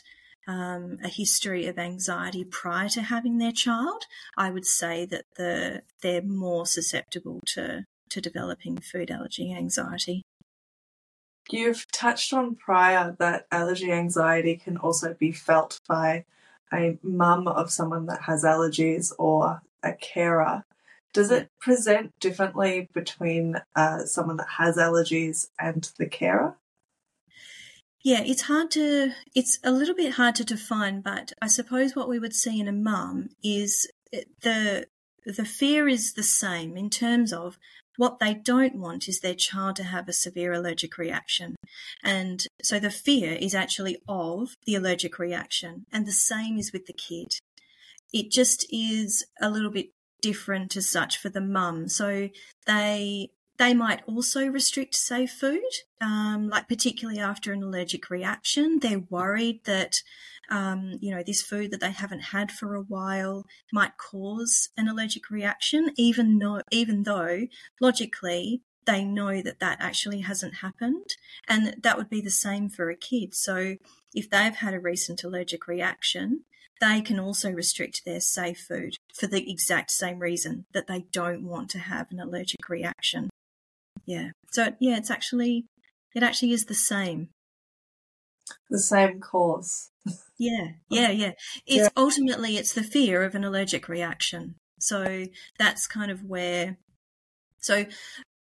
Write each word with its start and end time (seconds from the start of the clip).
um, 0.49 0.97
a 1.03 1.07
history 1.07 1.67
of 1.67 1.77
anxiety 1.77 2.43
prior 2.43 2.89
to 2.89 3.03
having 3.03 3.37
their 3.37 3.51
child, 3.51 4.05
I 4.35 4.49
would 4.49 4.65
say 4.65 5.05
that 5.05 5.25
the 5.37 5.83
they're 6.01 6.23
more 6.23 6.65
susceptible 6.65 7.39
to 7.53 7.85
to 8.09 8.19
developing 8.19 8.79
food 8.79 9.11
allergy 9.11 9.53
anxiety. 9.53 10.23
You've 11.51 11.85
touched 11.91 12.33
on 12.33 12.55
prior 12.55 13.15
that 13.19 13.45
allergy 13.51 13.91
anxiety 13.91 14.55
can 14.55 14.77
also 14.77 15.13
be 15.13 15.31
felt 15.31 15.79
by 15.87 16.25
a 16.73 16.97
mum 17.03 17.47
of 17.47 17.71
someone 17.71 18.07
that 18.07 18.23
has 18.23 18.43
allergies 18.43 19.13
or 19.19 19.61
a 19.83 19.93
carer. 19.93 20.63
Does 21.13 21.29
it 21.29 21.49
present 21.59 22.13
differently 22.19 22.89
between 22.93 23.55
uh, 23.75 24.05
someone 24.05 24.37
that 24.37 24.49
has 24.57 24.77
allergies 24.77 25.47
and 25.59 25.91
the 25.97 26.07
carer? 26.07 26.57
Yeah, 28.03 28.21
it's 28.21 28.43
hard 28.43 28.71
to, 28.71 29.11
it's 29.35 29.59
a 29.63 29.71
little 29.71 29.95
bit 29.95 30.13
hard 30.13 30.35
to 30.35 30.45
define, 30.45 31.01
but 31.01 31.33
I 31.41 31.47
suppose 31.47 31.95
what 31.95 32.07
we 32.07 32.19
would 32.19 32.33
see 32.33 32.59
in 32.59 32.67
a 32.67 32.73
mum 32.73 33.29
is 33.43 33.89
eh, 34.13 34.21
the, 34.41 34.87
the 35.25 35.45
fear 35.45 35.87
is 35.87 36.13
the 36.13 36.23
same 36.23 36.77
in 36.77 36.89
terms 36.89 37.33
of 37.33 37.57
what 37.97 38.19
they 38.19 38.33
don't 38.33 38.75
want 38.75 39.09
is 39.09 39.19
their 39.19 39.35
child 39.35 39.75
to 39.75 39.83
have 39.83 40.07
a 40.07 40.13
severe 40.13 40.53
allergic 40.53 40.97
reaction. 40.97 41.57
And 42.01 42.47
so 42.63 42.79
the 42.79 42.89
fear 42.89 43.33
is 43.33 43.53
actually 43.53 43.97
of 44.07 44.55
the 44.65 44.75
allergic 44.75 45.19
reaction. 45.19 45.85
And 45.91 46.05
the 46.05 46.13
same 46.13 46.57
is 46.57 46.71
with 46.71 46.85
the 46.85 46.93
kid. 46.93 47.33
It 48.13 48.31
just 48.31 48.65
is 48.71 49.25
a 49.41 49.49
little 49.49 49.69
bit 49.69 49.87
different 50.21 50.77
as 50.77 50.89
such 50.89 51.17
for 51.17 51.27
the 51.27 51.41
mum. 51.41 51.89
So 51.89 52.29
they 52.65 53.31
they 53.59 53.73
might 53.73 54.01
also 54.07 54.47
restrict 54.47 54.95
safe 54.95 55.31
food, 55.31 55.61
um, 55.99 56.47
like 56.47 56.69
particularly 56.69 57.19
after 57.19 57.51
an 57.51 57.61
allergic 57.61 58.09
reaction. 58.09 58.79
They're 58.79 59.03
worried 59.09 59.65
that, 59.65 60.01
um, 60.49 60.93
you 61.01 61.13
know, 61.13 61.21
this 61.23 61.41
food 61.41 61.71
that 61.71 61.81
they 61.81 61.91
haven't 61.91 62.21
had 62.21 62.53
for 62.53 62.73
a 62.73 62.81
while 62.81 63.45
might 63.73 63.97
cause 63.97 64.69
an 64.77 64.87
allergic 64.87 65.29
reaction, 65.29 65.91
even 65.97 66.39
though, 66.39 66.61
even 66.71 67.03
though 67.03 67.47
logically 67.81 68.61
they 68.85 69.03
know 69.03 69.41
that 69.41 69.59
that 69.59 69.77
actually 69.81 70.21
hasn't 70.21 70.55
happened. 70.55 71.15
And 71.47 71.75
that 71.83 71.97
would 71.97 72.09
be 72.09 72.21
the 72.21 72.31
same 72.31 72.69
for 72.69 72.89
a 72.89 72.95
kid. 72.95 73.35
So 73.35 73.75
if 74.13 74.29
they've 74.29 74.55
had 74.55 74.73
a 74.73 74.79
recent 74.79 75.23
allergic 75.25 75.67
reaction, 75.67 76.45
they 76.79 77.01
can 77.01 77.19
also 77.19 77.51
restrict 77.51 78.03
their 78.05 78.21
safe 78.21 78.65
food 78.67 78.95
for 79.13 79.27
the 79.27 79.51
exact 79.51 79.91
same 79.91 80.19
reason 80.19 80.65
that 80.73 80.87
they 80.87 81.07
don't 81.11 81.43
want 81.43 81.69
to 81.71 81.79
have 81.79 82.07
an 82.09 82.21
allergic 82.21 82.69
reaction. 82.69 83.29
Yeah. 84.09 84.31
So 84.49 84.73
yeah, 84.79 84.97
it's 84.97 85.11
actually 85.11 85.67
it 86.15 86.23
actually 86.23 86.51
is 86.51 86.65
the 86.65 86.73
same. 86.73 87.29
The 88.71 88.79
same 88.79 89.19
cause. 89.19 89.91
Yeah, 90.39 90.69
yeah, 90.89 91.11
yeah. 91.11 91.31
It's 91.67 91.83
yeah. 91.83 91.89
ultimately 91.95 92.57
it's 92.57 92.73
the 92.73 92.81
fear 92.81 93.21
of 93.21 93.35
an 93.35 93.43
allergic 93.43 93.87
reaction. 93.87 94.55
So 94.79 95.25
that's 95.59 95.85
kind 95.85 96.09
of 96.09 96.23
where 96.23 96.77
so 97.59 97.85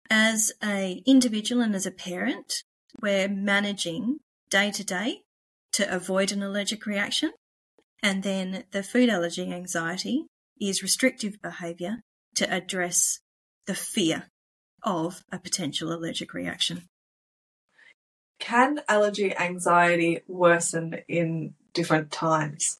as 0.10 0.54
a 0.64 1.04
individual 1.06 1.62
and 1.62 1.76
as 1.76 1.86
a 1.86 1.92
parent, 1.92 2.64
we're 3.02 3.28
managing 3.28 4.20
day 4.50 4.72
to 4.72 4.86
day 4.86 5.24
to 5.74 5.94
avoid 5.94 6.32
an 6.32 6.42
allergic 6.42 6.86
reaction. 6.86 7.34
And 8.02 8.24
then 8.24 8.64
the 8.72 8.84
food 8.84 9.10
allergy 9.10 9.52
anxiety 9.52 10.28
is 10.62 10.82
restrictive 10.82 11.42
behavior 11.42 11.98
to 12.36 12.50
address 12.50 13.20
the 13.66 13.76
fear 13.76 14.30
of 14.88 15.23
a 15.32 15.38
potential 15.38 15.91
allergic 15.91 16.34
reaction. 16.34 16.88
Can 18.39 18.80
allergy 18.88 19.36
anxiety 19.36 20.21
worsen 20.28 20.95
in 21.08 21.56
different 21.73 22.12
times? 22.12 22.80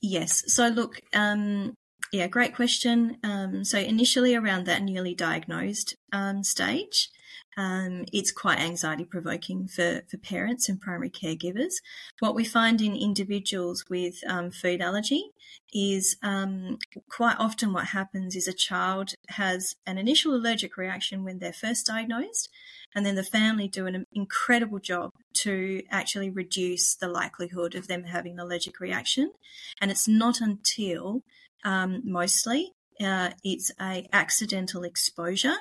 Yes. 0.00 0.44
So, 0.46 0.68
look, 0.68 1.00
um, 1.12 1.74
yeah, 2.12 2.28
great 2.28 2.54
question. 2.54 3.18
Um, 3.22 3.64
so, 3.64 3.78
initially 3.78 4.34
around 4.34 4.66
that 4.66 4.82
newly 4.82 5.14
diagnosed 5.14 5.96
um, 6.12 6.42
stage, 6.44 7.10
um, 7.56 8.04
it's 8.12 8.30
quite 8.30 8.60
anxiety 8.60 9.04
provoking 9.04 9.66
for, 9.66 10.02
for 10.08 10.18
parents 10.18 10.68
and 10.68 10.80
primary 10.80 11.10
caregivers. 11.10 11.74
What 12.18 12.34
we 12.34 12.44
find 12.44 12.80
in 12.82 12.94
individuals 12.94 13.84
with 13.88 14.16
um, 14.26 14.50
food 14.50 14.80
allergy 14.80 15.30
is 15.72 16.16
um, 16.22 16.78
quite 17.10 17.36
often 17.38 17.72
what 17.72 17.86
happens 17.86 18.36
is 18.36 18.46
a 18.46 18.52
child 18.52 19.14
has 19.28 19.74
an 19.86 19.96
initial 19.98 20.34
allergic 20.34 20.76
reaction 20.76 21.24
when 21.24 21.38
they're 21.38 21.52
first 21.52 21.86
diagnosed, 21.86 22.48
and 22.94 23.06
then 23.06 23.14
the 23.14 23.22
family 23.22 23.68
do 23.68 23.86
an 23.86 24.04
incredible 24.12 24.78
job 24.78 25.10
to 25.34 25.82
actually 25.90 26.30
reduce 26.30 26.94
the 26.94 27.08
likelihood 27.08 27.74
of 27.74 27.88
them 27.88 28.04
having 28.04 28.32
an 28.32 28.40
allergic 28.40 28.80
reaction. 28.80 29.32
And 29.80 29.90
it's 29.90 30.08
not 30.08 30.40
until 30.40 31.22
um, 31.64 32.02
mostly 32.04 32.72
uh, 33.00 33.30
it's 33.44 33.70
a 33.80 34.06
accidental 34.12 34.82
exposure 34.82 35.56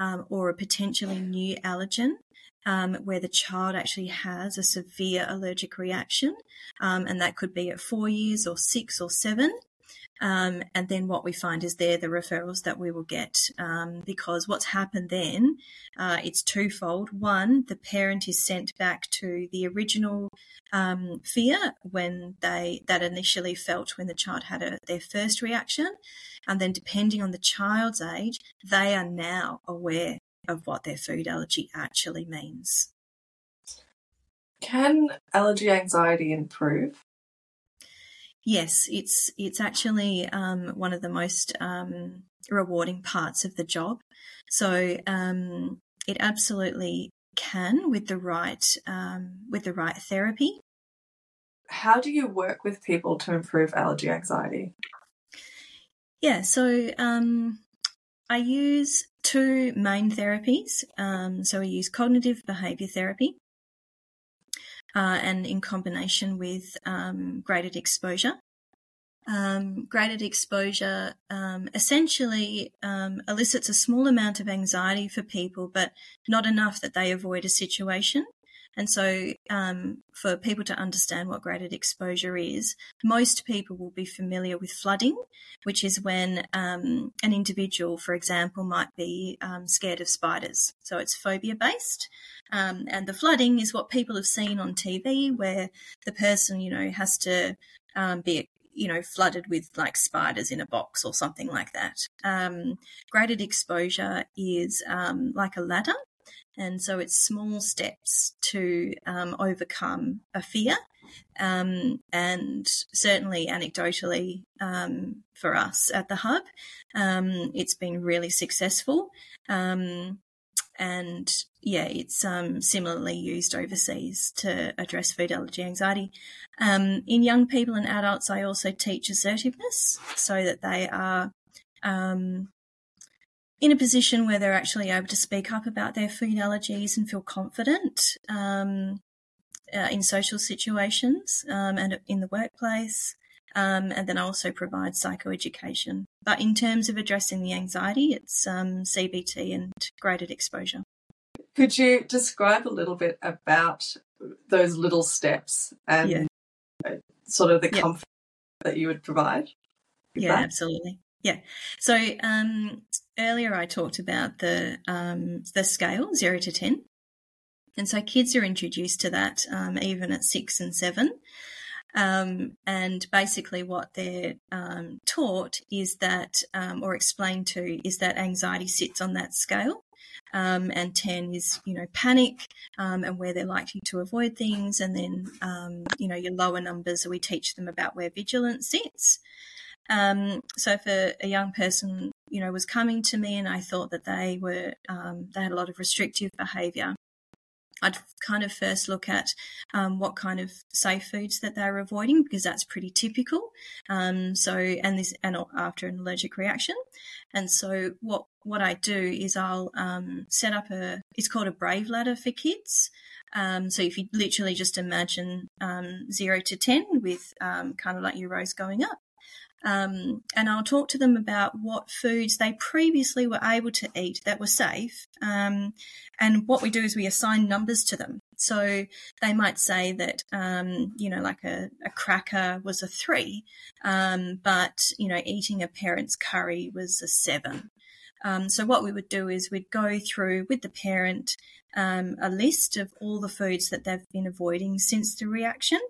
um, 0.00 0.24
or 0.30 0.48
a 0.48 0.54
potentially 0.54 1.20
new 1.20 1.54
allergen 1.58 2.14
um, 2.66 2.94
where 3.04 3.20
the 3.20 3.28
child 3.28 3.76
actually 3.76 4.08
has 4.08 4.58
a 4.58 4.62
severe 4.62 5.26
allergic 5.28 5.78
reaction, 5.78 6.36
um, 6.80 7.06
and 7.06 7.20
that 7.20 7.36
could 7.36 7.54
be 7.54 7.70
at 7.70 7.80
four 7.80 8.08
years 8.08 8.46
or 8.46 8.56
six 8.56 9.00
or 9.00 9.10
seven. 9.10 9.52
Um, 10.20 10.62
and 10.74 10.88
then 10.88 11.08
what 11.08 11.24
we 11.24 11.32
find 11.32 11.64
is 11.64 11.76
they're 11.76 11.96
the 11.96 12.08
referrals 12.08 12.62
that 12.64 12.78
we 12.78 12.90
will 12.90 13.04
get 13.04 13.38
um, 13.58 14.02
because 14.04 14.46
what's 14.46 14.66
happened 14.66 15.08
then, 15.08 15.56
uh, 15.98 16.18
it's 16.22 16.42
twofold. 16.42 17.10
One, 17.18 17.64
the 17.68 17.76
parent 17.76 18.28
is 18.28 18.44
sent 18.44 18.76
back 18.76 19.08
to 19.12 19.48
the 19.50 19.66
original 19.66 20.28
um, 20.72 21.20
fear 21.24 21.74
when 21.82 22.36
they 22.40 22.82
that 22.86 23.02
initially 23.02 23.54
felt 23.54 23.96
when 23.96 24.06
the 24.06 24.14
child 24.14 24.44
had 24.44 24.62
a, 24.62 24.78
their 24.86 25.00
first 25.00 25.42
reaction, 25.42 25.94
and 26.46 26.60
then 26.60 26.72
depending 26.72 27.22
on 27.22 27.30
the 27.30 27.38
child's 27.38 28.00
age, 28.00 28.38
they 28.64 28.94
are 28.94 29.08
now 29.08 29.60
aware 29.66 30.18
of 30.48 30.66
what 30.66 30.84
their 30.84 30.96
food 30.96 31.26
allergy 31.26 31.70
actually 31.74 32.24
means. 32.24 32.92
Can 34.60 35.08
allergy 35.32 35.70
anxiety 35.70 36.32
improve? 36.32 37.04
Yes, 38.44 38.88
it's 38.90 39.30
it's 39.36 39.60
actually 39.60 40.28
um, 40.28 40.68
one 40.74 40.92
of 40.92 41.02
the 41.02 41.08
most 41.08 41.56
um, 41.60 42.22
rewarding 42.50 43.02
parts 43.02 43.44
of 43.44 43.56
the 43.56 43.64
job. 43.64 44.00
So 44.48 44.96
um, 45.06 45.80
it 46.08 46.16
absolutely 46.20 47.10
can 47.36 47.90
with 47.90 48.06
the 48.08 48.16
right 48.16 48.64
um, 48.86 49.40
with 49.50 49.64
the 49.64 49.72
right 49.72 49.96
therapy. 49.96 50.60
How 51.68 52.00
do 52.00 52.10
you 52.10 52.26
work 52.26 52.64
with 52.64 52.82
people 52.82 53.18
to 53.18 53.34
improve 53.34 53.72
allergy 53.74 54.10
anxiety? 54.10 54.74
Yeah, 56.20 56.42
so 56.42 56.90
um, 56.98 57.60
I 58.28 58.38
use 58.38 59.06
two 59.22 59.72
main 59.74 60.10
therapies. 60.10 60.84
Um, 60.98 61.44
so 61.44 61.60
I 61.60 61.64
use 61.64 61.88
cognitive 61.88 62.42
behavior 62.44 62.88
therapy, 62.88 63.36
uh, 64.94 65.18
and 65.22 65.46
in 65.46 65.60
combination 65.60 66.38
with 66.38 66.76
um, 66.86 67.42
graded 67.44 67.76
exposure. 67.76 68.34
Um, 69.28 69.84
graded 69.84 70.22
exposure 70.22 71.14
um, 71.28 71.68
essentially 71.74 72.72
um, 72.82 73.22
elicits 73.28 73.68
a 73.68 73.74
small 73.74 74.08
amount 74.08 74.40
of 74.40 74.48
anxiety 74.48 75.08
for 75.08 75.22
people, 75.22 75.68
but 75.68 75.92
not 76.28 76.46
enough 76.46 76.80
that 76.80 76.94
they 76.94 77.12
avoid 77.12 77.44
a 77.44 77.48
situation. 77.48 78.26
And 78.76 78.88
so, 78.88 79.32
um, 79.50 79.98
for 80.12 80.36
people 80.36 80.64
to 80.64 80.74
understand 80.74 81.28
what 81.28 81.42
graded 81.42 81.72
exposure 81.72 82.36
is, 82.36 82.76
most 83.02 83.44
people 83.44 83.76
will 83.76 83.90
be 83.90 84.04
familiar 84.04 84.56
with 84.56 84.70
flooding, 84.70 85.16
which 85.64 85.82
is 85.82 86.00
when 86.00 86.46
um, 86.52 87.12
an 87.22 87.32
individual, 87.32 87.98
for 87.98 88.14
example, 88.14 88.62
might 88.64 88.94
be 88.96 89.38
um, 89.40 89.66
scared 89.66 90.00
of 90.00 90.08
spiders. 90.08 90.74
So 90.82 90.98
it's 90.98 91.16
phobia 91.16 91.54
based. 91.54 92.08
Um, 92.52 92.84
and 92.88 93.06
the 93.06 93.14
flooding 93.14 93.58
is 93.58 93.74
what 93.74 93.90
people 93.90 94.16
have 94.16 94.26
seen 94.26 94.60
on 94.60 94.74
TV, 94.74 95.36
where 95.36 95.70
the 96.06 96.12
person, 96.12 96.60
you 96.60 96.70
know, 96.70 96.90
has 96.90 97.18
to 97.18 97.56
um, 97.96 98.20
be 98.20 98.48
you 98.72 98.88
know, 98.88 99.02
flooded 99.02 99.48
with 99.48 99.68
like 99.76 99.96
spiders 99.96 100.50
in 100.50 100.60
a 100.60 100.66
box 100.66 101.04
or 101.04 101.12
something 101.12 101.48
like 101.48 101.72
that. 101.72 102.08
Um, 102.24 102.78
graded 103.10 103.40
exposure 103.40 104.24
is 104.36 104.82
um, 104.86 105.32
like 105.34 105.56
a 105.56 105.60
ladder. 105.60 105.94
And 106.56 106.80
so 106.82 106.98
it's 106.98 107.14
small 107.14 107.60
steps 107.60 108.34
to 108.42 108.94
um, 109.06 109.36
overcome 109.38 110.20
a 110.34 110.42
fear. 110.42 110.76
Um, 111.38 112.00
and 112.12 112.66
certainly, 112.92 113.46
anecdotally, 113.46 114.44
um, 114.60 115.22
for 115.34 115.56
us 115.56 115.90
at 115.92 116.08
the 116.08 116.16
Hub, 116.16 116.42
um, 116.94 117.50
it's 117.54 117.74
been 117.74 118.02
really 118.02 118.30
successful. 118.30 119.10
Um, 119.48 120.18
and 120.78 121.30
yeah, 121.62 121.84
it's 121.84 122.24
um, 122.24 122.62
similarly 122.62 123.14
used 123.14 123.54
overseas 123.54 124.32
to 124.36 124.72
address 124.78 125.12
food 125.12 125.32
allergy 125.32 125.62
anxiety. 125.62 126.10
In 126.60 127.02
young 127.06 127.46
people 127.46 127.74
and 127.74 127.86
adults, 127.86 128.30
I 128.30 128.42
also 128.42 128.70
teach 128.70 129.10
assertiveness 129.10 129.98
so 130.14 130.44
that 130.44 130.62
they 130.62 130.88
are 130.88 131.32
um, 131.82 132.48
in 133.60 133.72
a 133.72 133.76
position 133.76 134.26
where 134.26 134.38
they're 134.38 134.52
actually 134.52 134.90
able 134.90 135.06
to 135.08 135.16
speak 135.16 135.52
up 135.52 135.66
about 135.66 135.94
their 135.94 136.08
food 136.08 136.36
allergies 136.36 136.96
and 136.96 137.08
feel 137.08 137.20
confident 137.20 138.16
um, 138.28 139.00
uh, 139.74 139.88
in 139.90 140.02
social 140.02 140.38
situations 140.38 141.44
um, 141.48 141.76
and 141.78 142.00
in 142.06 142.20
the 142.20 142.28
workplace. 142.28 143.16
Um, 143.54 143.90
and 143.92 144.08
then 144.08 144.16
I 144.16 144.22
also 144.22 144.50
provide 144.52 144.92
psychoeducation. 144.92 146.06
But 146.24 146.40
in 146.40 146.54
terms 146.54 146.88
of 146.88 146.96
addressing 146.96 147.42
the 147.42 147.52
anxiety, 147.52 148.12
it's 148.12 148.46
um, 148.46 148.84
CBT 148.84 149.54
and 149.54 149.72
graded 150.00 150.30
exposure. 150.30 150.84
Could 151.56 151.76
you 151.76 152.04
describe 152.04 152.66
a 152.66 152.70
little 152.70 152.94
bit 152.94 153.18
about 153.22 153.96
those 154.48 154.76
little 154.76 155.02
steps 155.02 155.74
and 155.86 156.10
yeah. 156.10 156.26
Uh, 156.82 156.96
sort 157.26 157.50
of 157.50 157.60
the 157.60 157.70
yeah. 157.70 157.80
comfort 157.80 158.04
that 158.62 158.76
you 158.76 158.86
would 158.86 159.02
provide? 159.02 159.50
Yeah, 160.14 160.36
that? 160.36 160.44
absolutely. 160.44 160.98
Yeah. 161.22 161.38
So 161.78 161.98
um, 162.22 162.82
earlier 163.18 163.54
I 163.54 163.66
talked 163.66 163.98
about 163.98 164.38
the 164.38 164.78
um, 164.86 165.44
the 165.54 165.64
scale 165.64 166.14
zero 166.14 166.38
to 166.38 166.52
ten, 166.52 166.84
and 167.76 167.88
so 167.88 168.00
kids 168.02 168.34
are 168.36 168.44
introduced 168.44 169.00
to 169.02 169.10
that 169.10 169.44
um, 169.52 169.78
even 169.78 170.12
at 170.12 170.24
six 170.24 170.60
and 170.60 170.74
seven. 170.74 171.18
Um, 171.94 172.52
and 172.66 173.06
basically, 173.10 173.62
what 173.62 173.94
they're 173.94 174.34
um, 174.52 175.00
taught 175.06 175.60
is 175.72 175.96
that, 175.96 176.42
um, 176.54 176.84
or 176.84 176.94
explained 176.94 177.48
to, 177.48 177.86
is 177.86 177.98
that 177.98 178.16
anxiety 178.16 178.68
sits 178.68 179.00
on 179.00 179.14
that 179.14 179.34
scale. 179.34 179.84
Um, 180.32 180.70
and 180.72 180.94
10 180.94 181.34
is, 181.34 181.60
you 181.64 181.74
know, 181.74 181.86
panic 181.92 182.46
and 182.78 183.18
where 183.18 183.32
they're 183.32 183.44
likely 183.44 183.80
to 183.86 183.98
avoid 183.98 184.36
things. 184.36 184.78
And 184.78 184.94
then, 184.94 185.82
you 185.98 186.06
know, 186.06 186.14
your 186.14 186.32
lower 186.32 186.60
numbers, 186.60 187.04
we 187.04 187.18
teach 187.18 187.56
them 187.56 187.66
about 187.66 187.96
where 187.96 188.10
vigilance 188.10 188.68
sits. 188.68 189.18
Um, 189.90 190.40
so 190.56 190.72
if 190.72 190.86
a, 190.86 191.14
a, 191.20 191.26
young 191.26 191.52
person, 191.52 192.12
you 192.28 192.40
know, 192.40 192.52
was 192.52 192.64
coming 192.64 193.02
to 193.02 193.18
me 193.18 193.36
and 193.36 193.48
I 193.48 193.58
thought 193.58 193.90
that 193.90 194.04
they 194.04 194.38
were, 194.40 194.74
um, 194.88 195.28
they 195.34 195.42
had 195.42 195.52
a 195.52 195.56
lot 195.56 195.68
of 195.68 195.80
restrictive 195.80 196.30
behaviour, 196.38 196.94
I'd 197.82 197.98
kind 198.26 198.42
of 198.42 198.52
first 198.52 198.88
look 198.88 199.08
at 199.08 199.34
um, 199.72 199.98
what 199.98 200.16
kind 200.16 200.38
of 200.38 200.52
safe 200.72 201.04
foods 201.04 201.40
that 201.40 201.54
they're 201.54 201.78
avoiding 201.78 202.22
because 202.22 202.42
that's 202.42 202.64
pretty 202.64 202.90
typical. 202.90 203.50
Um, 203.88 204.34
so, 204.34 204.56
and 204.56 204.98
this, 204.98 205.14
and 205.22 205.36
after 205.56 205.86
an 205.86 206.00
allergic 206.00 206.36
reaction, 206.36 206.76
and 207.32 207.50
so 207.50 207.92
what 208.00 208.24
what 208.42 208.62
I 208.62 208.74
do 208.74 208.98
is 208.98 209.36
I'll 209.36 209.70
um, 209.74 210.26
set 210.28 210.52
up 210.52 210.70
a. 210.70 211.02
It's 211.16 211.28
called 211.28 211.46
a 211.46 211.52
Brave 211.52 211.88
ladder 211.88 212.16
for 212.16 212.32
kids. 212.32 212.90
Um, 213.34 213.70
so 213.70 213.82
if 213.82 213.96
you 213.96 214.08
literally 214.12 214.54
just 214.54 214.76
imagine 214.76 215.48
um, 215.60 216.10
zero 216.10 216.40
to 216.40 216.56
ten 216.56 216.84
with 217.00 217.32
um, 217.40 217.74
kind 217.74 217.96
of 217.96 218.02
like 218.02 218.16
your 218.16 218.28
rows 218.28 218.52
going 218.52 218.82
up, 218.82 218.98
um, 219.64 220.22
and 220.34 220.48
I'll 220.48 220.62
talk 220.62 220.88
to 220.88 220.98
them 220.98 221.16
about 221.16 221.58
what 221.60 221.90
foods 221.90 222.36
they 222.38 222.54
previously 222.54 223.26
were 223.26 223.40
able 223.42 223.70
to 223.72 223.88
eat 223.94 224.20
that 224.24 224.40
were 224.40 224.46
safe. 224.46 225.06
Um, 225.20 225.74
and 226.18 226.46
what 226.46 226.62
we 226.62 226.70
do 226.70 226.82
is 226.82 226.96
we 226.96 227.06
assign 227.06 227.48
numbers 227.48 227.84
to 227.84 227.96
them. 227.96 228.22
So 228.36 228.86
they 229.20 229.34
might 229.34 229.58
say 229.58 229.92
that, 229.92 230.24
um, 230.32 230.92
you 230.96 231.10
know, 231.10 231.20
like 231.20 231.44
a, 231.44 231.70
a, 231.84 231.90
cracker 231.90 232.60
was 232.64 232.82
a 232.82 232.88
three, 232.88 233.44
um, 233.84 234.40
but, 234.42 234.92
you 234.98 235.08
know, 235.08 235.20
eating 235.24 235.62
a 235.62 235.68
parent's 235.68 236.16
curry 236.16 236.70
was 236.74 237.02
a 237.02 237.08
seven. 237.08 237.70
Um, 238.24 238.48
so 238.48 238.64
what 238.64 238.82
we 238.82 238.92
would 238.92 239.08
do 239.08 239.28
is 239.28 239.50
we'd 239.50 239.70
go 239.70 239.98
through 239.98 240.46
with 240.48 240.62
the 240.62 240.68
parent 240.70 241.36
um, 241.76 242.16
a 242.20 242.28
list 242.30 242.76
of 242.76 242.92
all 243.00 243.20
the 243.20 243.28
foods 243.28 243.70
that 243.70 243.84
they've 243.84 244.08
been 244.12 244.26
avoiding 244.26 244.78
since 244.78 245.14
the 245.14 245.26
reaction. 245.26 245.80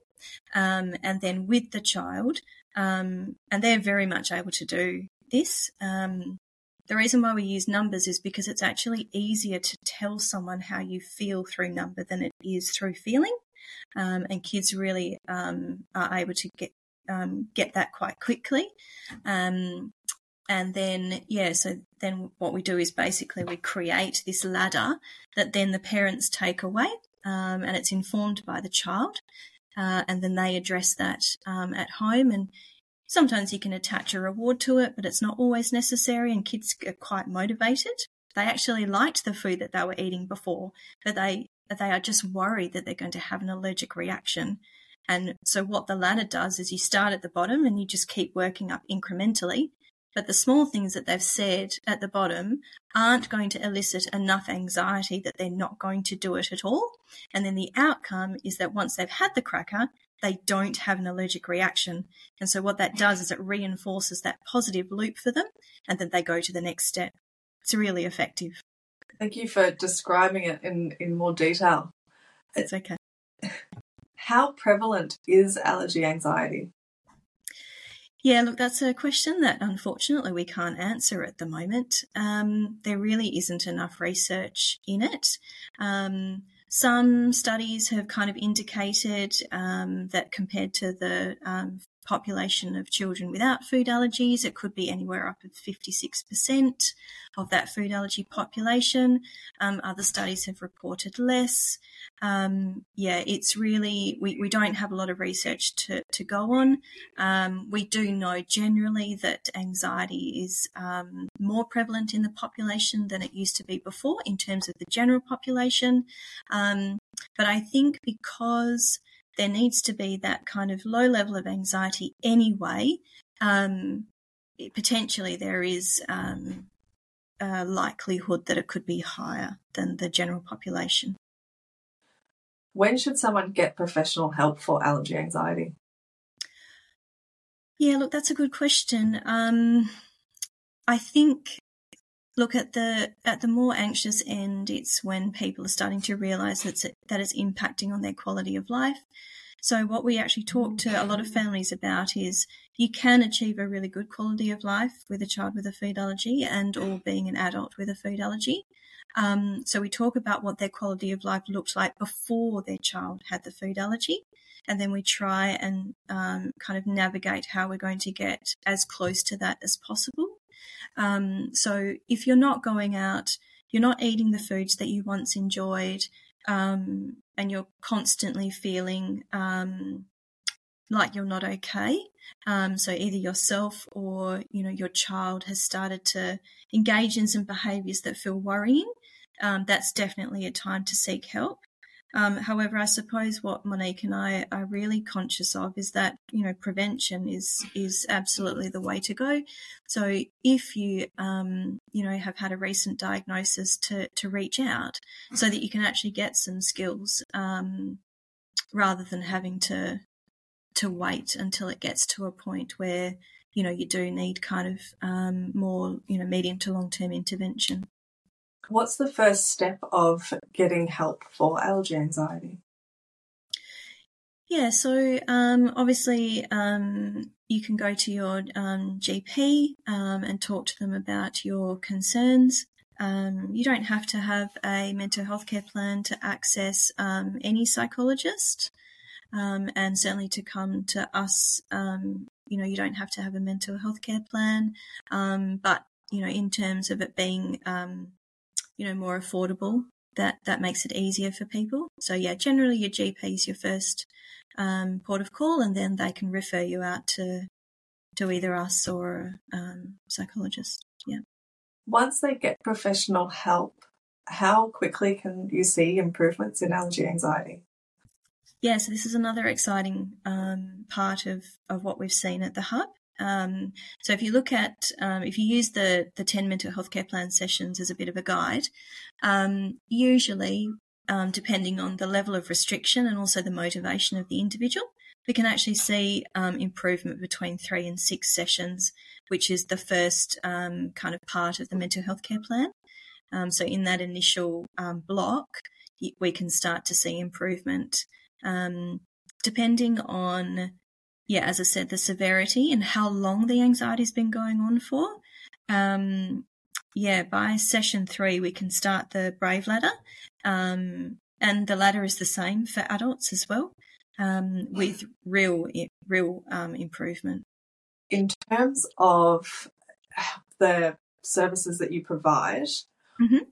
Um, 0.54 0.94
and 1.02 1.20
then 1.20 1.46
with 1.46 1.70
the 1.70 1.80
child, 1.80 2.40
um, 2.76 3.36
and 3.50 3.62
they're 3.62 3.80
very 3.80 4.06
much 4.06 4.32
able 4.32 4.50
to 4.52 4.64
do 4.64 5.06
this. 5.30 5.70
Um, 5.80 6.38
the 6.88 6.96
reason 6.96 7.22
why 7.22 7.34
we 7.34 7.44
use 7.44 7.68
numbers 7.68 8.08
is 8.08 8.18
because 8.18 8.48
it's 8.48 8.62
actually 8.62 9.08
easier 9.12 9.60
to 9.60 9.76
tell 9.84 10.18
someone 10.18 10.60
how 10.60 10.80
you 10.80 11.00
feel 11.00 11.44
through 11.44 11.68
number 11.72 12.04
than 12.04 12.22
it 12.22 12.32
is 12.42 12.70
through 12.70 12.94
feeling. 12.94 13.36
Um, 13.96 14.26
and 14.28 14.42
kids 14.42 14.74
really 14.74 15.18
um, 15.28 15.84
are 15.94 16.12
able 16.14 16.34
to 16.34 16.48
get 16.56 16.72
um, 17.08 17.48
get 17.54 17.74
that 17.74 17.92
quite 17.92 18.20
quickly. 18.20 18.68
Um, 19.24 19.92
and 20.48 20.74
then, 20.74 21.20
yeah, 21.28 21.52
so 21.52 21.76
then 22.00 22.30
what 22.38 22.52
we 22.52 22.62
do 22.62 22.76
is 22.76 22.90
basically 22.90 23.44
we 23.44 23.56
create 23.56 24.22
this 24.26 24.44
ladder 24.44 24.96
that 25.36 25.52
then 25.52 25.70
the 25.70 25.78
parents 25.78 26.28
take 26.28 26.62
away, 26.64 26.88
and 27.24 27.76
it's 27.76 27.92
informed 27.92 28.44
by 28.44 28.60
the 28.60 28.68
child 28.68 29.20
uh, 29.80 30.04
and 30.06 30.22
then 30.22 30.34
they 30.34 30.56
address 30.56 30.94
that 30.94 31.22
um, 31.46 31.72
at 31.72 31.88
home. 31.98 32.30
And 32.30 32.50
sometimes 33.06 33.50
you 33.50 33.58
can 33.58 33.72
attach 33.72 34.12
a 34.12 34.20
reward 34.20 34.60
to 34.60 34.76
it, 34.76 34.92
but 34.94 35.06
it's 35.06 35.22
not 35.22 35.38
always 35.38 35.72
necessary. 35.72 36.32
And 36.32 36.44
kids 36.44 36.76
are 36.86 36.92
quite 36.92 37.26
motivated. 37.26 37.94
They 38.36 38.42
actually 38.42 38.84
liked 38.84 39.24
the 39.24 39.32
food 39.32 39.58
that 39.60 39.72
they 39.72 39.82
were 39.82 39.94
eating 39.96 40.26
before, 40.26 40.72
but 41.02 41.14
they 41.14 41.46
they 41.78 41.90
are 41.90 42.00
just 42.00 42.24
worried 42.24 42.72
that 42.72 42.84
they're 42.84 42.94
going 42.94 43.12
to 43.12 43.18
have 43.18 43.42
an 43.42 43.48
allergic 43.48 43.96
reaction. 43.96 44.58
And 45.08 45.34
so 45.44 45.64
what 45.64 45.86
the 45.86 45.96
ladder 45.96 46.24
does 46.24 46.58
is 46.58 46.72
you 46.72 46.78
start 46.78 47.12
at 47.12 47.22
the 47.22 47.28
bottom 47.28 47.64
and 47.64 47.78
you 47.78 47.86
just 47.86 48.08
keep 48.08 48.34
working 48.34 48.70
up 48.70 48.82
incrementally 48.90 49.70
but 50.14 50.26
the 50.26 50.34
small 50.34 50.66
things 50.66 50.94
that 50.94 51.06
they've 51.06 51.22
said 51.22 51.74
at 51.86 52.00
the 52.00 52.08
bottom 52.08 52.60
aren't 52.94 53.28
going 53.28 53.48
to 53.50 53.64
elicit 53.64 54.06
enough 54.12 54.48
anxiety 54.48 55.20
that 55.20 55.38
they're 55.38 55.50
not 55.50 55.78
going 55.78 56.02
to 56.04 56.16
do 56.16 56.34
it 56.34 56.52
at 56.52 56.64
all. 56.64 56.92
And 57.32 57.44
then 57.44 57.54
the 57.54 57.72
outcome 57.76 58.36
is 58.44 58.58
that 58.58 58.74
once 58.74 58.96
they've 58.96 59.08
had 59.08 59.34
the 59.34 59.42
cracker, 59.42 59.88
they 60.22 60.38
don't 60.44 60.76
have 60.78 60.98
an 60.98 61.06
allergic 61.06 61.48
reaction. 61.48 62.06
And 62.40 62.48
so 62.48 62.60
what 62.60 62.78
that 62.78 62.96
does 62.96 63.20
is 63.20 63.30
it 63.30 63.40
reinforces 63.40 64.22
that 64.22 64.40
positive 64.50 64.88
loop 64.90 65.16
for 65.16 65.32
them 65.32 65.46
and 65.88 65.98
then 65.98 66.10
they 66.12 66.22
go 66.22 66.40
to 66.40 66.52
the 66.52 66.60
next 66.60 66.86
step. 66.86 67.12
It's 67.62 67.74
really 67.74 68.04
effective. 68.04 68.62
Thank 69.18 69.36
you 69.36 69.48
for 69.48 69.70
describing 69.70 70.44
it 70.44 70.60
in, 70.62 70.96
in 70.98 71.14
more 71.14 71.32
detail. 71.32 71.90
It's 72.56 72.72
okay. 72.72 72.96
How 74.16 74.52
prevalent 74.52 75.18
is 75.26 75.56
allergy 75.56 76.04
anxiety? 76.04 76.70
Yeah, 78.22 78.42
look, 78.42 78.58
that's 78.58 78.82
a 78.82 78.92
question 78.92 79.40
that 79.40 79.58
unfortunately 79.60 80.32
we 80.32 80.44
can't 80.44 80.78
answer 80.78 81.22
at 81.24 81.38
the 81.38 81.46
moment. 81.46 82.04
Um, 82.14 82.78
there 82.82 82.98
really 82.98 83.36
isn't 83.38 83.66
enough 83.66 84.00
research 84.00 84.78
in 84.86 85.02
it. 85.02 85.38
Um, 85.78 86.42
some 86.68 87.32
studies 87.32 87.88
have 87.88 88.08
kind 88.08 88.28
of 88.30 88.36
indicated 88.36 89.34
um, 89.50 90.08
that 90.08 90.32
compared 90.32 90.74
to 90.74 90.92
the 90.92 91.36
um, 91.44 91.80
population 92.10 92.74
of 92.74 92.90
children 92.90 93.30
without 93.30 93.64
food 93.64 93.86
allergies, 93.86 94.44
it 94.44 94.56
could 94.56 94.74
be 94.74 94.90
anywhere 94.90 95.28
up 95.28 95.38
to 95.40 95.48
56% 95.48 96.92
of 97.38 97.50
that 97.50 97.68
food 97.68 97.92
allergy 97.92 98.24
population. 98.24 99.20
Um, 99.60 99.80
other 99.84 100.02
studies 100.02 100.46
have 100.46 100.60
reported 100.60 101.20
less 101.20 101.78
um, 102.22 102.84
yeah, 102.96 103.22
it's 103.26 103.56
really, 103.56 104.18
we, 104.20 104.38
we 104.38 104.48
don't 104.48 104.74
have 104.74 104.92
a 104.92 104.96
lot 104.96 105.08
of 105.08 105.20
research 105.20 105.74
to, 105.76 106.02
to 106.12 106.24
go 106.24 106.52
on. 106.54 106.78
Um, 107.16 107.68
we 107.70 107.84
do 107.84 108.12
know 108.12 108.42
generally 108.42 109.14
that 109.16 109.48
anxiety 109.54 110.42
is 110.44 110.68
um, 110.76 111.28
more 111.38 111.64
prevalent 111.64 112.12
in 112.12 112.22
the 112.22 112.28
population 112.28 113.08
than 113.08 113.22
it 113.22 113.32
used 113.32 113.56
to 113.56 113.64
be 113.64 113.78
before 113.78 114.18
in 114.26 114.36
terms 114.36 114.68
of 114.68 114.74
the 114.78 114.84
general 114.90 115.20
population. 115.20 116.04
Um, 116.50 116.98
but 117.38 117.46
I 117.46 117.60
think 117.60 118.00
because 118.04 118.98
there 119.40 119.48
needs 119.48 119.80
to 119.80 119.94
be 119.94 120.18
that 120.18 120.44
kind 120.44 120.70
of 120.70 120.84
low 120.84 121.06
level 121.06 121.34
of 121.34 121.46
anxiety 121.46 122.14
anyway, 122.22 122.98
um, 123.40 124.04
potentially 124.74 125.34
there 125.34 125.62
is 125.62 126.02
um, 126.10 126.66
a 127.40 127.64
likelihood 127.64 128.44
that 128.44 128.58
it 128.58 128.66
could 128.66 128.84
be 128.84 129.00
higher 129.00 129.58
than 129.72 129.96
the 129.96 130.10
general 130.10 130.44
population. 130.46 131.16
When 132.74 132.98
should 132.98 133.18
someone 133.18 133.52
get 133.52 133.76
professional 133.76 134.32
help 134.32 134.60
for 134.60 134.84
allergy 134.84 135.16
anxiety? 135.16 135.72
Yeah, 137.78 137.96
look, 137.96 138.10
that's 138.10 138.30
a 138.30 138.34
good 138.34 138.52
question. 138.52 139.22
Um, 139.24 139.88
I 140.86 140.98
think, 140.98 141.56
look 142.36 142.54
at 142.54 142.74
the 142.74 143.14
at 143.24 143.40
the 143.40 143.48
more 143.48 143.74
anxious 143.74 144.22
end, 144.26 144.68
it's 144.68 145.02
when 145.02 145.32
people 145.32 145.64
are 145.64 145.68
starting 145.68 146.02
to 146.02 146.16
realise 146.16 146.64
that 146.64 146.84
it's, 146.84 146.86
that 147.08 147.20
it's 147.20 147.32
impacting 147.32 147.90
on 147.90 148.02
their 148.02 148.12
quality 148.12 148.54
of 148.54 148.68
life. 148.68 148.98
So 149.60 149.84
what 149.84 150.04
we 150.04 150.18
actually 150.18 150.44
talk 150.44 150.78
to 150.78 151.02
a 151.02 151.04
lot 151.04 151.20
of 151.20 151.28
families 151.28 151.72
about 151.72 152.16
is 152.16 152.46
you 152.76 152.90
can 152.90 153.22
achieve 153.22 153.58
a 153.58 153.68
really 153.68 153.88
good 153.88 154.08
quality 154.08 154.50
of 154.50 154.64
life 154.64 155.04
with 155.08 155.22
a 155.22 155.26
child 155.26 155.54
with 155.54 155.66
a 155.66 155.72
food 155.72 155.98
allergy 155.98 156.44
and 156.44 156.76
or 156.76 157.00
being 157.04 157.28
an 157.28 157.36
adult 157.36 157.76
with 157.76 157.88
a 157.88 157.94
food 157.94 158.20
allergy. 158.20 158.64
Um, 159.16 159.62
so 159.66 159.80
we 159.80 159.88
talk 159.88 160.16
about 160.16 160.42
what 160.42 160.58
their 160.58 160.68
quality 160.68 161.10
of 161.10 161.24
life 161.24 161.42
looked 161.48 161.76
like 161.76 161.98
before 161.98 162.62
their 162.62 162.78
child 162.78 163.22
had 163.28 163.44
the 163.44 163.50
food 163.50 163.76
allergy. 163.76 164.20
And 164.68 164.80
then 164.80 164.92
we 164.92 165.02
try 165.02 165.48
and 165.48 165.94
um, 166.08 166.52
kind 166.58 166.78
of 166.78 166.86
navigate 166.86 167.46
how 167.46 167.68
we're 167.68 167.76
going 167.76 167.98
to 168.00 168.12
get 168.12 168.54
as 168.64 168.84
close 168.84 169.22
to 169.24 169.36
that 169.38 169.58
as 169.62 169.76
possible. 169.76 170.36
Um, 170.96 171.50
so 171.54 171.94
if 172.08 172.26
you're 172.26 172.36
not 172.36 172.62
going 172.62 172.94
out, 172.94 173.36
you're 173.70 173.80
not 173.80 174.02
eating 174.02 174.30
the 174.30 174.38
foods 174.38 174.76
that 174.76 174.88
you 174.88 175.02
once 175.02 175.36
enjoyed, 175.36 176.04
um, 176.46 177.16
and 177.36 177.50
you're 177.50 177.66
constantly 177.80 178.50
feeling 178.50 179.24
um, 179.32 180.06
like 180.90 181.14
you're 181.14 181.24
not 181.24 181.44
okay. 181.44 181.98
Um, 182.46 182.76
so 182.78 182.92
either 182.92 183.16
yourself 183.16 183.86
or 183.92 184.42
you 184.50 184.62
know 184.62 184.70
your 184.70 184.88
child 184.88 185.44
has 185.44 185.62
started 185.62 186.04
to 186.06 186.38
engage 186.72 187.16
in 187.16 187.26
some 187.26 187.44
behaviours 187.44 188.02
that 188.02 188.16
feel 188.16 188.38
worrying 188.38 188.90
um, 189.40 189.64
that's 189.66 189.92
definitely 189.92 190.46
a 190.46 190.50
time 190.50 190.84
to 190.84 190.94
seek 190.94 191.26
help. 191.26 191.60
Um, 192.12 192.36
however, 192.38 192.76
I 192.76 192.86
suppose 192.86 193.42
what 193.42 193.64
Monique 193.64 194.02
and 194.02 194.14
I 194.14 194.46
are 194.50 194.64
really 194.64 195.00
conscious 195.00 195.54
of 195.54 195.74
is 195.76 195.92
that 195.92 196.18
you 196.32 196.44
know 196.44 196.54
prevention 196.54 197.28
is 197.28 197.64
is 197.74 198.04
absolutely 198.08 198.68
the 198.68 198.80
way 198.80 198.98
to 199.00 199.14
go. 199.14 199.42
So 199.86 200.20
if 200.42 200.76
you 200.76 201.06
um, 201.18 201.80
you 201.92 202.04
know 202.04 202.16
have 202.18 202.38
had 202.38 202.52
a 202.52 202.56
recent 202.56 202.98
diagnosis, 202.98 203.76
to 203.78 204.08
to 204.08 204.28
reach 204.28 204.58
out 204.58 205.00
so 205.34 205.48
that 205.48 205.62
you 205.62 205.70
can 205.70 205.82
actually 205.82 206.10
get 206.10 206.36
some 206.36 206.60
skills 206.60 207.22
um, 207.32 207.98
rather 208.72 209.04
than 209.04 209.22
having 209.22 209.60
to 209.60 210.00
to 210.74 210.90
wait 210.90 211.36
until 211.36 211.68
it 211.68 211.80
gets 211.80 212.06
to 212.06 212.24
a 212.24 212.32
point 212.32 212.78
where 212.78 213.16
you 213.52 213.62
know 213.62 213.70
you 213.70 213.86
do 213.86 214.10
need 214.10 214.42
kind 214.42 214.66
of 214.66 214.80
um, 215.02 215.52
more 215.54 216.00
you 216.08 216.18
know 216.18 216.26
medium 216.26 216.58
to 216.58 216.72
long 216.72 216.90
term 216.90 217.12
intervention. 217.12 217.86
What's 218.70 218.96
the 218.96 219.12
first 219.12 219.50
step 219.50 219.80
of 219.92 220.32
getting 220.52 220.86
help 220.86 221.24
for 221.32 221.60
allergy 221.60 221.96
anxiety? 221.96 222.58
Yeah, 224.48 224.70
so 224.70 225.18
um, 225.26 225.72
obviously 225.74 226.46
um, 226.52 227.32
you 227.48 227.62
can 227.62 227.76
go 227.76 227.94
to 227.94 228.12
your 228.12 228.44
um, 228.54 229.00
GP 229.00 229.70
um, 229.88 230.22
and 230.22 230.40
talk 230.40 230.66
to 230.66 230.78
them 230.78 230.94
about 230.94 231.44
your 231.44 231.78
concerns. 231.78 232.66
Um, 233.00 233.48
you 233.52 233.64
don't 233.64 233.84
have 233.84 234.06
to 234.06 234.18
have 234.18 234.50
a 234.64 234.92
mental 234.92 235.24
health 235.24 235.46
care 235.46 235.62
plan 235.62 236.04
to 236.04 236.18
access 236.24 236.92
um, 236.96 237.38
any 237.42 237.66
psychologist. 237.66 238.70
and 239.32 239.98
certainly 239.98 240.28
to 240.28 240.42
come 240.42 240.84
to 240.84 241.10
us. 241.12 241.60
You 241.72 242.56
know, 242.56 242.64
you 242.64 242.76
don't 242.76 242.94
have 242.94 243.10
to 243.12 243.22
have 243.22 243.34
a 243.34 243.40
mental 243.40 243.78
health 243.78 244.00
care 244.00 244.24
plan, 244.30 244.74
but 245.10 245.84
you 246.12 246.20
know, 246.20 246.28
in 246.28 246.50
terms 246.50 246.90
of 246.90 247.00
it 247.00 247.16
being, 247.16 247.60
you 248.80 248.86
know, 248.86 248.94
more 248.94 249.20
affordable, 249.20 249.84
that 250.16 250.38
that 250.46 250.62
makes 250.62 250.86
it 250.86 250.92
easier 250.92 251.30
for 251.30 251.44
people. 251.44 251.88
So 252.00 252.14
yeah, 252.14 252.32
generally 252.34 252.78
your 252.78 252.88
GP 252.88 253.34
is 253.34 253.46
your 253.46 253.54
first 253.54 254.06
um, 254.56 255.02
port 255.04 255.20
of 255.20 255.32
call, 255.32 255.60
and 255.60 255.76
then 255.76 255.96
they 255.96 256.12
can 256.12 256.30
refer 256.30 256.62
you 256.62 256.82
out 256.82 257.06
to 257.08 257.42
to 258.16 258.30
either 258.30 258.54
us 258.54 258.88
or 258.88 259.34
um, 259.52 259.96
psychologist. 260.08 260.82
Yeah. 261.06 261.18
Once 261.86 262.20
they 262.20 262.34
get 262.34 262.56
professional 262.64 263.28
help, 263.28 263.74
how 264.26 264.68
quickly 264.68 265.14
can 265.14 265.50
you 265.52 265.62
see 265.62 265.98
improvements 265.98 266.62
in 266.62 266.72
allergy 266.72 267.06
anxiety? 267.06 267.60
Yeah, 268.62 268.78
so 268.78 268.90
this 268.90 269.04
is 269.04 269.14
another 269.14 269.46
exciting 269.46 270.12
um, 270.24 270.86
part 270.88 271.26
of, 271.26 271.44
of 271.68 271.84
what 271.84 271.98
we've 271.98 272.12
seen 272.12 272.42
at 272.42 272.54
the 272.54 272.62
hub. 272.62 272.88
Um, 273.20 273.72
so 274.02 274.12
if 274.12 274.22
you 274.22 274.32
look 274.32 274.52
at, 274.52 274.90
um, 275.00 275.22
if 275.22 275.38
you 275.38 275.44
use 275.44 275.70
the, 275.70 276.10
the 276.16 276.24
10 276.24 276.48
mental 276.48 276.72
health 276.72 276.90
care 276.90 277.04
plan 277.04 277.30
sessions 277.30 277.78
as 277.78 277.90
a 277.90 277.94
bit 277.94 278.08
of 278.08 278.16
a 278.16 278.22
guide, 278.22 278.64
um, 279.22 279.78
usually, 279.88 280.68
um, 281.08 281.30
depending 281.30 281.78
on 281.78 281.96
the 281.96 282.06
level 282.06 282.34
of 282.34 282.48
restriction 282.48 283.06
and 283.06 283.18
also 283.18 283.42
the 283.42 283.50
motivation 283.50 284.18
of 284.18 284.28
the 284.28 284.40
individual, 284.40 284.86
we 285.28 285.34
can 285.34 285.46
actually 285.46 285.74
see 285.74 286.24
um, 286.34 286.56
improvement 286.56 287.20
between 287.20 287.58
three 287.58 287.86
and 287.86 288.00
six 288.00 288.34
sessions, 288.34 288.92
which 289.28 289.50
is 289.50 289.66
the 289.66 289.76
first 289.76 290.38
um, 290.42 290.90
kind 290.94 291.14
of 291.14 291.20
part 291.26 291.60
of 291.60 291.68
the 291.68 291.76
mental 291.76 292.02
health 292.02 292.22
care 292.22 292.40
plan. 292.40 292.72
So 293.50 293.64
in 293.64 293.84
that 293.84 294.00
initial 294.00 294.66
block, 295.06 295.46
we 296.18 296.32
can 296.32 296.50
start 296.50 296.84
to 296.86 296.94
see 296.94 297.20
improvement 297.20 298.06
depending 299.42 300.00
on, 300.00 300.72
yeah, 301.30 301.44
as 301.44 301.60
I 301.60 301.62
said, 301.62 301.90
the 301.90 301.96
severity 301.96 302.72
and 302.72 302.82
how 302.82 303.08
long 303.08 303.46
the 303.46 303.62
anxiety 303.62 304.02
has 304.02 304.10
been 304.10 304.32
going 304.32 304.60
on 304.60 304.80
for. 304.80 305.06
Um, 305.68 306.44
yeah, 306.92 307.22
by 307.22 307.54
session 307.54 308.04
three, 308.04 308.40
we 308.40 308.50
can 308.50 308.68
start 308.68 309.10
the 309.10 309.36
Brave 309.38 309.68
ladder. 309.68 309.92
and 310.44 311.68
the 311.68 311.76
ladder 311.76 312.02
is 312.02 312.16
the 312.16 312.24
same 312.24 312.66
for 312.66 312.84
adults 312.90 313.32
as 313.32 313.48
well 313.48 313.76
um, 314.18 314.66
with 314.72 315.04
real 315.24 315.68
real 316.08 316.42
um, 316.50 316.74
improvement. 316.74 317.44
In 318.10 318.26
terms 318.50 318.84
of 318.98 319.70
the 320.58 320.96
services 321.22 321.78
that 321.78 321.92
you 321.92 322.04
provide, 322.04 322.70
mm-hmm. 323.22 323.44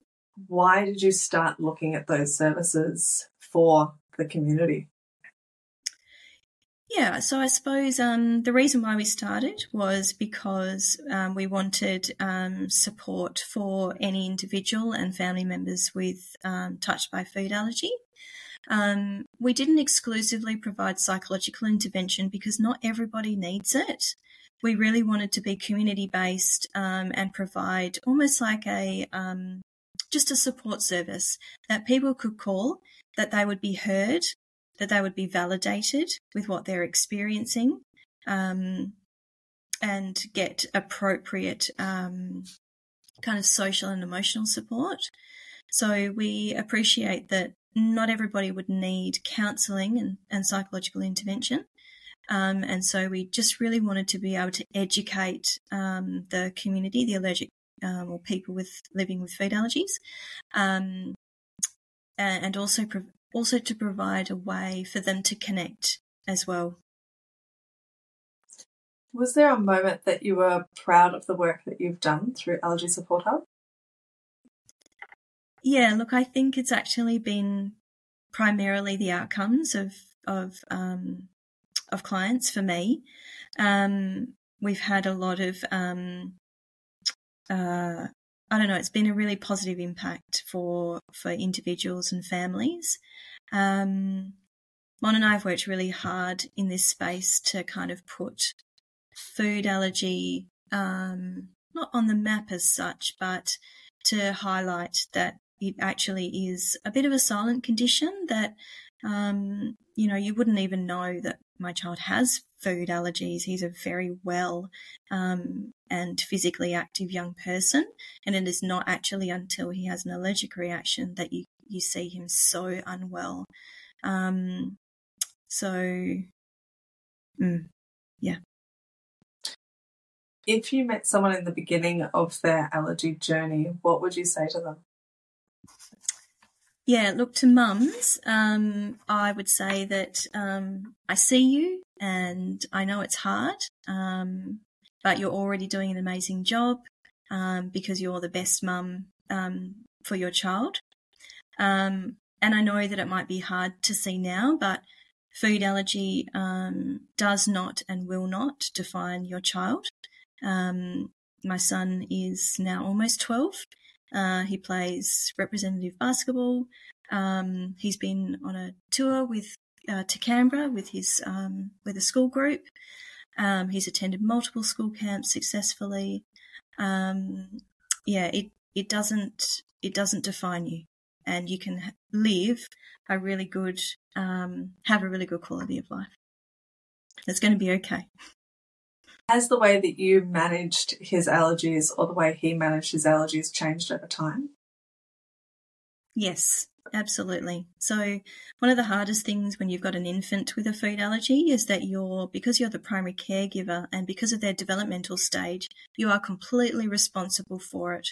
why 0.49 0.85
did 0.85 1.01
you 1.01 1.13
start 1.13 1.61
looking 1.61 1.95
at 1.95 2.09
those 2.09 2.37
services 2.37 3.29
for 3.39 3.93
the 4.17 4.25
community? 4.25 4.89
Yeah, 6.91 7.19
so 7.19 7.39
I 7.39 7.49
suppose 7.49 8.01
um, 8.01 8.45
the 8.45 8.53
reason 8.53 8.81
why 8.81 8.97
we 8.97 9.05
started 9.05 9.67
was 9.73 10.15
because 10.15 10.99
um, 11.11 11.35
we 11.35 11.47
wanted 11.47 12.15
um, 12.19 12.71
support 12.71 13.45
for 13.47 13.95
any 14.01 14.27
individual 14.27 14.93
and 14.93 15.15
family 15.15 15.45
members 15.45 15.93
with 15.95 16.35
um, 16.45 16.79
touched 16.79 17.11
by 17.11 17.25
food 17.25 17.53
allergy. 17.53 17.91
Um, 18.71 19.27
we 19.39 19.53
didn't 19.53 19.79
exclusively 19.79 20.57
provide 20.57 20.99
psychological 20.99 21.69
intervention 21.69 22.29
because 22.29 22.59
not 22.59 22.79
everybody 22.83 23.37
needs 23.37 23.75
it. 23.75 24.17
We 24.63 24.75
really 24.75 25.03
wanted 25.03 25.31
to 25.33 25.43
be 25.43 25.57
community 25.57 26.07
based 26.07 26.69
um, 26.75 27.13
and 27.15 27.35
provide 27.35 27.99
almost 28.07 28.41
like 28.41 28.67
a 28.67 29.07
just 30.11 30.31
a 30.31 30.37
support 30.37 30.81
service 30.81 31.39
that 31.69 31.87
people 31.87 32.15
could 32.15 32.39
call, 32.39 32.79
that 33.17 33.31
they 33.31 33.45
would 33.45 33.61
be 33.61 33.75
heard, 33.75 34.23
that 34.79 34.89
they 34.89 35.01
would 35.01 35.15
be 35.15 35.27
validated 35.27 36.09
with 36.35 36.49
what 36.49 36.65
they're 36.65 36.85
experiencing, 36.85 37.81
um, 38.27 38.93
and 39.81 40.23
get 40.35 40.65
appropriate 40.75 41.71
um, 41.79 42.45
kind 43.23 43.39
of 43.39 43.47
social 43.47 43.91
and 43.91 44.03
emotional 44.03 44.47
support. 44.47 44.99
So 45.71 46.13
we 46.17 46.55
appreciate 46.55 47.29
that 47.29 47.53
not 47.75 48.11
everybody 48.11 48.51
would 48.51 48.69
need 48.69 49.19
counselling 49.25 49.99
and, 49.99 50.19
and 50.31 50.47
psychological 50.47 51.03
intervention. 51.03 51.67
Um, 52.31 52.63
and 52.63 52.85
so 52.85 53.09
we 53.09 53.25
just 53.25 53.61
really 53.61 53.81
wanted 53.81 54.09
to 54.09 54.19
be 54.19 54.37
able 54.37 54.51
to 54.53 54.65
educate 54.75 55.47
um, 55.73 56.27
the 56.31 56.53
community, 56.57 57.05
the 57.05 57.15
allergic 57.15 57.49
um, 57.83 58.11
or 58.11 58.19
people 58.19 58.55
with 58.55 58.71
living 58.95 59.21
with 59.21 59.33
food 59.33 59.53
allergies, 59.53 59.93
um, 60.55 61.15
and, 62.19 62.45
and, 62.45 62.57
also 62.57 62.85
pro- 62.85 63.05
also 63.35 63.59
to 63.59 63.75
provide 63.75 64.31
a 64.31 64.37
way 64.37 64.85
for 64.85 65.01
them 65.01 65.23
to 65.25 65.35
connect 65.35 65.99
as 66.27 66.47
well. 66.47 66.79
Was 69.13 69.35
there 69.35 69.51
a 69.51 69.59
moment 69.59 70.03
that 70.05 70.23
you 70.23 70.37
were 70.37 70.67
proud 70.77 71.15
of 71.15 71.27
the 71.27 71.35
work 71.35 71.63
that 71.67 71.81
you've 71.81 72.01
done 72.01 72.35
through 72.35 72.59
Allergy 72.63 72.89
Support 72.89 73.25
Hub? 73.25 73.43
Yeah, 75.63 75.95
look, 75.95 76.13
I 76.13 76.25
think 76.25 76.57
it's 76.57 76.73
actually 76.73 77.19
been 77.19 77.73
primarily 78.33 78.97
the 78.97 79.11
outcomes 79.11 79.75
of 79.75 79.95
of 80.27 80.63
um, 80.71 81.29
of 81.91 82.03
clients 82.03 82.51
for 82.51 82.63
me. 82.63 83.03
Um, 83.59 84.35
we've 84.61 84.81
had 84.81 85.07
a 85.07 85.15
lot 85.15 85.41
of 85.41 85.65
um, 85.71 86.35
uh, 87.51 88.09
I 88.51 88.59
don't 88.59 88.69
know. 88.69 88.77
It's 88.77 88.89
been 88.89 89.07
a 89.07 89.15
really 89.15 89.37
positive 89.37 89.79
impact 89.79 90.45
for 90.51 91.01
for 91.13 91.31
individuals 91.31 92.13
and 92.13 92.25
families. 92.25 92.99
Um, 93.53 94.35
Mon 95.01 95.15
and 95.15 95.25
I 95.25 95.33
have 95.33 95.45
worked 95.45 95.67
really 95.67 95.91
hard 95.91 96.47
in 96.57 96.69
this 96.69 96.87
space 96.87 97.41
to 97.41 97.63
kind 97.63 97.91
of 97.91 98.07
put 98.07 98.55
food 99.15 99.67
allergy 99.67 100.49
um, 100.73 101.49
not 101.75 101.91
on 101.93 102.07
the 102.07 102.15
map 102.15 102.51
as 102.51 102.69
such, 102.69 103.15
but 103.21 103.57
to 104.05 104.33
highlight 104.33 105.07
that 105.13 105.37
it 105.61 105.75
actually 105.81 106.27
is 106.49 106.79
a 106.85 106.91
bit 106.91 107.05
of 107.05 107.13
a 107.13 107.19
silent 107.19 107.63
condition 107.63 108.27
that, 108.29 108.55
um, 109.05 109.77
you 109.95 110.09
know, 110.09 110.17
you 110.17 110.35
wouldn't 110.35 110.59
even 110.59 110.87
know 110.87 111.21
that 111.21 111.39
my 111.59 111.73
child 111.73 112.01
has 112.01 112.43
food 112.61 112.89
allergies. 112.89 113.43
He's 113.43 113.63
a 113.63 113.69
very 113.69 114.17
well 114.25 114.71
um, 115.11 115.73
and 115.91 116.21
physically 116.21 116.75
active 116.75 117.11
young 117.11 117.35
person, 117.35 117.87
and 118.27 118.35
it 118.35 118.49
is 118.49 118.63
not 118.63 118.85
actually 118.87 119.31
until 119.31 119.71
he 119.71 119.87
has 119.87 120.05
an 120.05 120.13
allergic 120.13 120.57
reaction 120.57 121.15
that 121.15 121.33
you 121.33 121.45
you 121.69 121.81
see 121.81 122.09
him 122.09 122.29
so 122.29 122.81
unwell. 122.87 123.45
Um, 124.03 124.79
so, 125.49 125.69
mm, 127.41 127.67
yeah. 128.21 128.37
If 130.47 130.73
you 130.73 130.85
met 130.87 131.07
someone 131.07 131.37
in 131.37 131.45
the 131.45 131.53
beginning 131.53 132.03
of 132.03 132.41
their 132.41 132.71
allergy 132.73 133.15
journey, 133.15 133.75
what 133.83 134.01
would 134.01 134.17
you 134.17 134.25
say 134.25 134.49
to 134.49 134.61
them? 134.61 134.77
Yeah, 136.89 137.13
look, 137.15 137.35
to 137.35 137.47
mums, 137.47 138.19
um, 138.25 138.99
I 139.11 139.31
would 139.33 139.51
say 139.51 139.85
that 139.85 140.27
um, 140.33 140.95
I 141.07 141.17
see 141.17 141.45
you 141.45 141.83
and 142.01 142.65
I 142.73 142.87
know 142.87 143.03
it's 143.03 143.17
hard, 143.17 143.57
um, 143.87 144.61
but 145.05 145.19
you're 145.19 145.31
already 145.31 145.67
doing 145.67 145.91
an 145.91 145.99
amazing 145.99 146.45
job 146.45 146.79
um, 147.31 147.69
because 147.69 148.01
you're 148.01 148.21
the 148.21 148.31
best 148.31 148.65
mum 148.65 149.09
um, 149.29 149.75
for 150.03 150.17
your 150.17 150.31
child. 150.31 150.79
Um, 151.59 152.17
and 152.41 152.55
I 152.55 152.63
know 152.63 152.89
that 152.89 152.99
it 152.99 153.07
might 153.07 153.29
be 153.29 153.41
hard 153.41 153.83
to 153.83 153.93
see 153.93 154.17
now, 154.17 154.57
but 154.59 154.81
food 155.35 155.63
allergy 155.63 156.27
does 157.19 157.47
not 157.47 157.83
and 157.87 158.09
will 158.09 158.27
not 158.27 158.71
define 158.73 159.27
your 159.27 159.41
child. 159.41 159.89
my 160.43 161.59
son 161.59 162.07
is 162.09 162.57
now 162.59 162.83
almost 162.83 163.21
12 163.21 163.67
uh, 164.15 164.43
he 164.43 164.57
plays 164.57 165.33
representative 165.39 165.99
basketball. 165.99 166.67
Um, 167.11 167.75
he's 167.79 167.97
been 167.97 168.39
on 168.45 168.57
a 168.57 168.75
tour 168.91 169.25
with 169.25 169.57
uh, 169.89 170.05
to 170.05 170.19
Canberra 170.19 170.69
with 170.69 170.91
his 170.91 171.23
um, 171.27 171.73
with 171.85 171.97
a 171.97 172.01
school 172.01 172.29
group. 172.29 172.63
Um, 173.37 173.71
he's 173.71 173.87
attended 173.87 174.21
multiple 174.21 174.63
school 174.63 174.91
camps 174.91 175.33
successfully. 175.33 176.25
Um, 176.79 177.61
yeah, 178.07 178.27
it 178.27 178.51
it 178.75 178.89
doesn't 178.89 179.63
it 179.83 179.95
doesn't 179.95 180.25
define 180.25 180.67
you, 180.67 180.85
and 181.27 181.49
you 181.49 181.59
can 181.59 181.93
live 182.13 182.69
a 183.09 183.19
really 183.19 183.45
good 183.45 183.81
um, 184.17 184.73
have 184.85 185.03
a 185.03 185.09
really 185.09 185.27
good 185.27 185.41
quality 185.41 185.79
of 185.79 185.91
life. 185.91 186.09
It's 187.27 187.41
going 187.41 187.53
to 187.53 187.59
be 187.59 187.71
okay. 187.73 188.07
Has 189.29 189.49
the 189.49 189.59
way 189.59 189.79
that 189.79 189.99
you 189.99 190.23
managed 190.23 190.95
his 191.01 191.29
allergies 191.29 191.93
or 191.99 192.07
the 192.07 192.15
way 192.15 192.39
he 192.41 192.55
managed 192.55 192.93
his 192.93 193.05
allergies 193.05 193.53
changed 193.53 193.93
over 193.93 194.07
time? 194.07 194.51
Yes, 196.15 196.69
absolutely. 196.95 197.67
So, 197.79 198.21
one 198.59 198.71
of 198.71 198.79
the 198.79 198.85
hardest 198.85 199.27
things 199.27 199.59
when 199.59 199.69
you've 199.69 199.83
got 199.83 199.95
an 199.95 200.07
infant 200.07 200.57
with 200.57 200.67
a 200.67 200.73
food 200.73 200.99
allergy 200.99 201.51
is 201.51 201.67
that 201.67 201.85
you're, 201.85 202.29
because 202.29 202.59
you're 202.59 202.71
the 202.71 202.79
primary 202.79 203.13
caregiver 203.13 203.87
and 203.93 204.07
because 204.07 204.33
of 204.33 204.41
their 204.41 204.55
developmental 204.55 205.19
stage, 205.19 205.69
you 205.97 206.09
are 206.09 206.19
completely 206.19 206.89
responsible 206.89 207.59
for 207.59 207.93
it. 207.93 208.09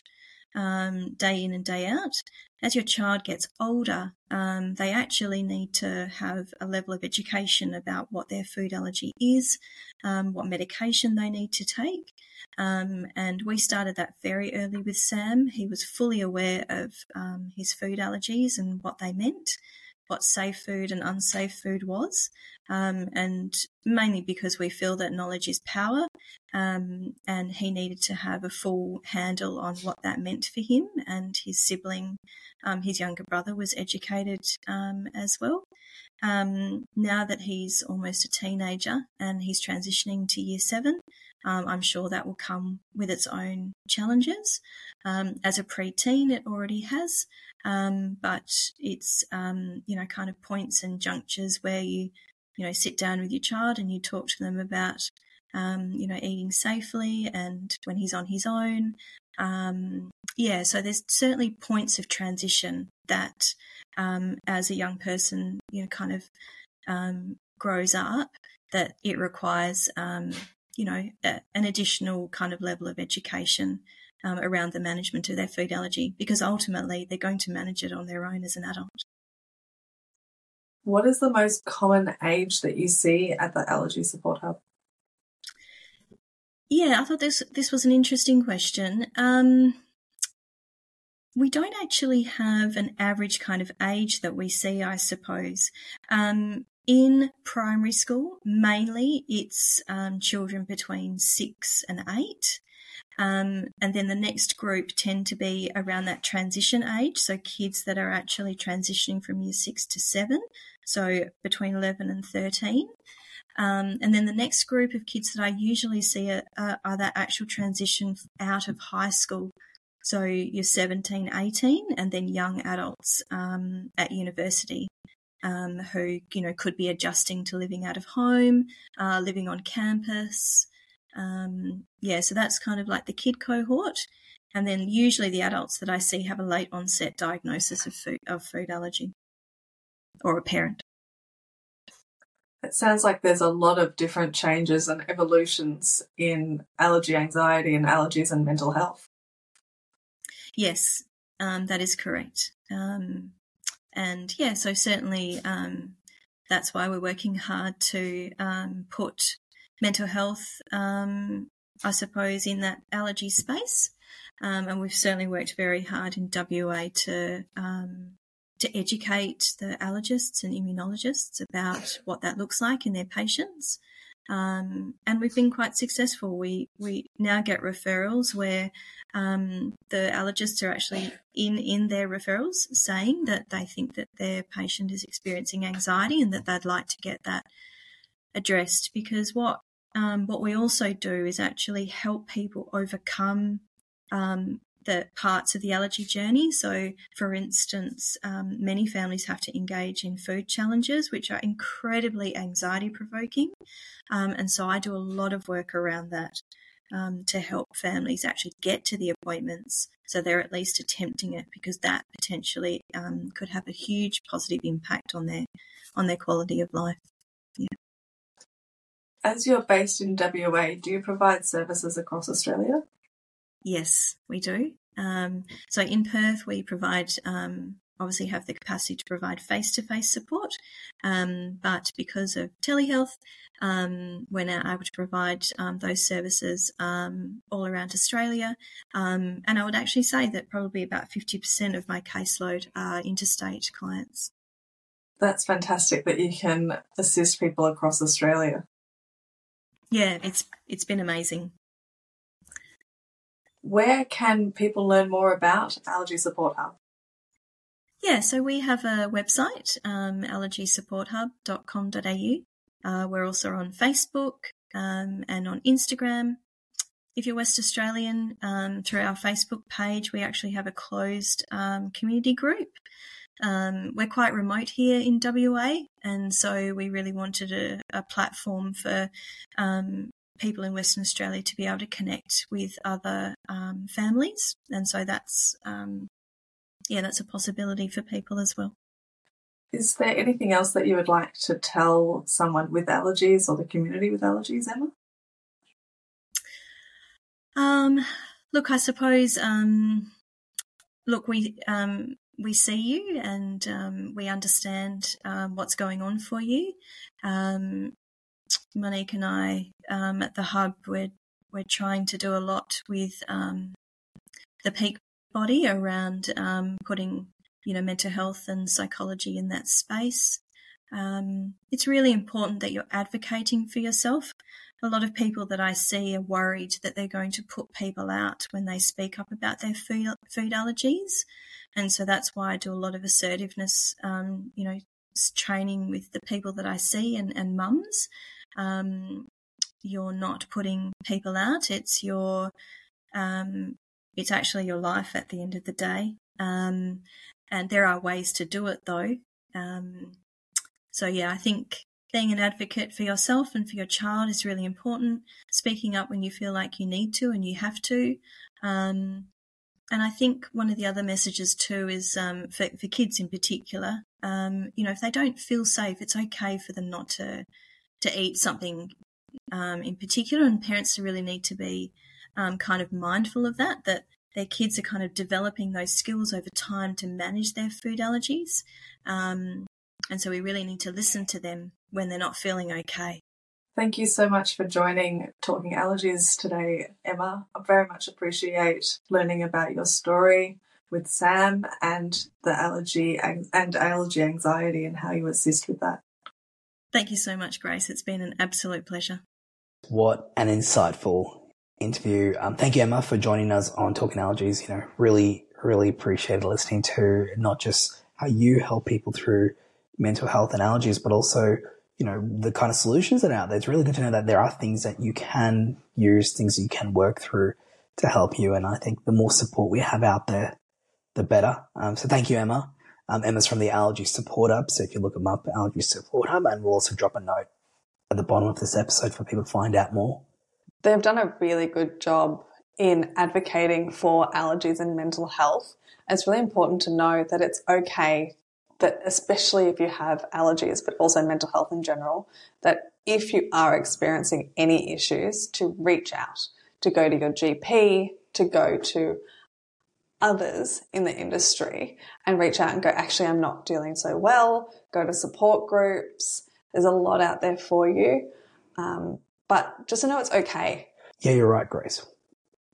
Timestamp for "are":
107.98-108.10, 116.30-116.78, 116.84-116.96, 180.62-180.72, 201.32-201.40, 242.76-243.00, 326.16-326.20, 347.86-348.00, 374.78-374.82, 413.30-413.34, 414.40-414.50, 443.52-443.76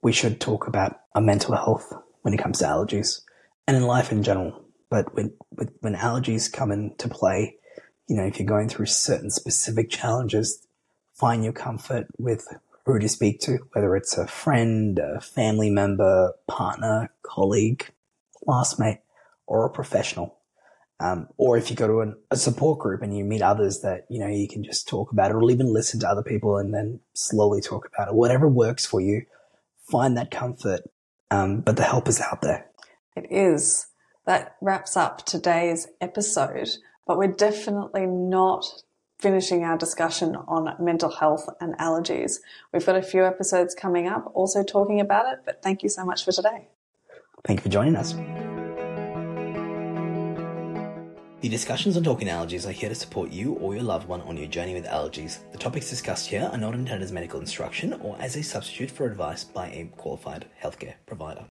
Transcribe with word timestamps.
We 0.01 0.11
should 0.11 0.41
talk 0.41 0.67
about 0.67 0.99
our 1.15 1.21
mental 1.21 1.55
health 1.55 1.93
when 2.23 2.33
it 2.33 2.41
comes 2.41 2.59
to 2.59 2.65
allergies 2.65 3.21
and 3.67 3.77
in 3.77 3.83
life 3.83 4.11
in 4.11 4.23
general. 4.23 4.62
But 4.93 5.15
when, 5.15 5.33
when 5.79 5.95
allergies 5.95 6.53
come 6.53 6.71
into 6.71 7.09
play, 7.09 7.55
you 8.07 8.15
know, 8.15 8.27
if 8.27 8.37
you're 8.37 8.45
going 8.45 8.69
through 8.69 8.85
certain 8.85 9.31
specific 9.31 9.89
challenges, 9.89 10.67
find 11.15 11.43
your 11.43 11.51
comfort 11.51 12.05
with 12.19 12.47
who 12.85 12.99
to 12.99 13.09
speak 13.09 13.39
to, 13.39 13.57
whether 13.71 13.95
it's 13.95 14.19
a 14.19 14.27
friend, 14.27 14.99
a 14.99 15.19
family 15.19 15.71
member, 15.71 16.33
partner, 16.47 17.11
colleague, 17.23 17.89
classmate, 18.45 18.99
or 19.47 19.65
a 19.65 19.71
professional. 19.71 20.37
Um, 20.99 21.27
or 21.37 21.57
if 21.57 21.71
you 21.71 21.75
go 21.75 21.87
to 21.87 22.01
an, 22.01 22.15
a 22.29 22.37
support 22.37 22.77
group 22.77 23.01
and 23.01 23.17
you 23.17 23.23
meet 23.23 23.41
others 23.41 23.81
that, 23.81 24.05
you 24.11 24.19
know, 24.19 24.27
you 24.27 24.47
can 24.47 24.63
just 24.63 24.87
talk 24.87 25.11
about 25.11 25.31
it 25.31 25.33
or 25.33 25.49
even 25.49 25.73
listen 25.73 26.01
to 26.01 26.07
other 26.07 26.21
people 26.21 26.57
and 26.57 26.71
then 26.71 26.99
slowly 27.13 27.61
talk 27.61 27.89
about 27.91 28.09
it. 28.09 28.13
Whatever 28.13 28.47
works 28.47 28.85
for 28.85 29.01
you, 29.01 29.23
find 29.89 30.15
that 30.17 30.29
comfort. 30.29 30.81
Um, 31.31 31.61
but 31.61 31.77
the 31.77 31.83
help 31.83 32.07
is 32.07 32.21
out 32.21 32.43
there. 32.43 32.67
It 33.15 33.25
is. 33.31 33.87
That 34.25 34.55
wraps 34.61 34.95
up 34.95 35.25
today's 35.25 35.87
episode, 35.99 36.69
but 37.05 37.17
we're 37.17 37.27
definitely 37.27 38.05
not 38.05 38.65
finishing 39.19 39.63
our 39.63 39.77
discussion 39.77 40.35
on 40.47 40.75
mental 40.79 41.09
health 41.09 41.49
and 41.59 41.77
allergies. 41.77 42.39
We've 42.71 42.85
got 42.85 42.95
a 42.95 43.01
few 43.01 43.25
episodes 43.25 43.75
coming 43.75 44.07
up 44.07 44.31
also 44.33 44.63
talking 44.63 45.01
about 45.01 45.31
it, 45.33 45.39
but 45.45 45.61
thank 45.61 45.83
you 45.83 45.89
so 45.89 46.05
much 46.05 46.23
for 46.23 46.31
today. 46.31 46.67
Thank 47.43 47.59
you 47.59 47.63
for 47.63 47.69
joining 47.69 47.97
us. 47.97 48.13
The 51.41 51.49
discussions 51.49 51.97
on 51.97 52.03
talking 52.03 52.29
allergies 52.29 52.65
are 52.65 52.71
here 52.71 52.87
to 52.87 52.95
support 52.95 53.29
you 53.29 53.55
or 53.55 53.73
your 53.73 53.83
loved 53.83 54.07
one 54.07 54.21
on 54.21 54.37
your 54.37 54.47
journey 54.47 54.73
with 54.73 54.85
allergies. 54.85 55.39
The 55.51 55.57
topics 55.57 55.89
discussed 55.89 56.27
here 56.27 56.49
are 56.49 56.57
not 56.57 56.75
intended 56.75 57.03
as 57.03 57.11
medical 57.11 57.41
instruction 57.41 57.91
or 58.01 58.15
as 58.21 58.37
a 58.37 58.43
substitute 58.43 58.89
for 58.89 59.05
advice 59.05 59.43
by 59.43 59.67
a 59.67 59.91
qualified 59.97 60.45
healthcare 60.63 60.93
provider. 61.05 61.41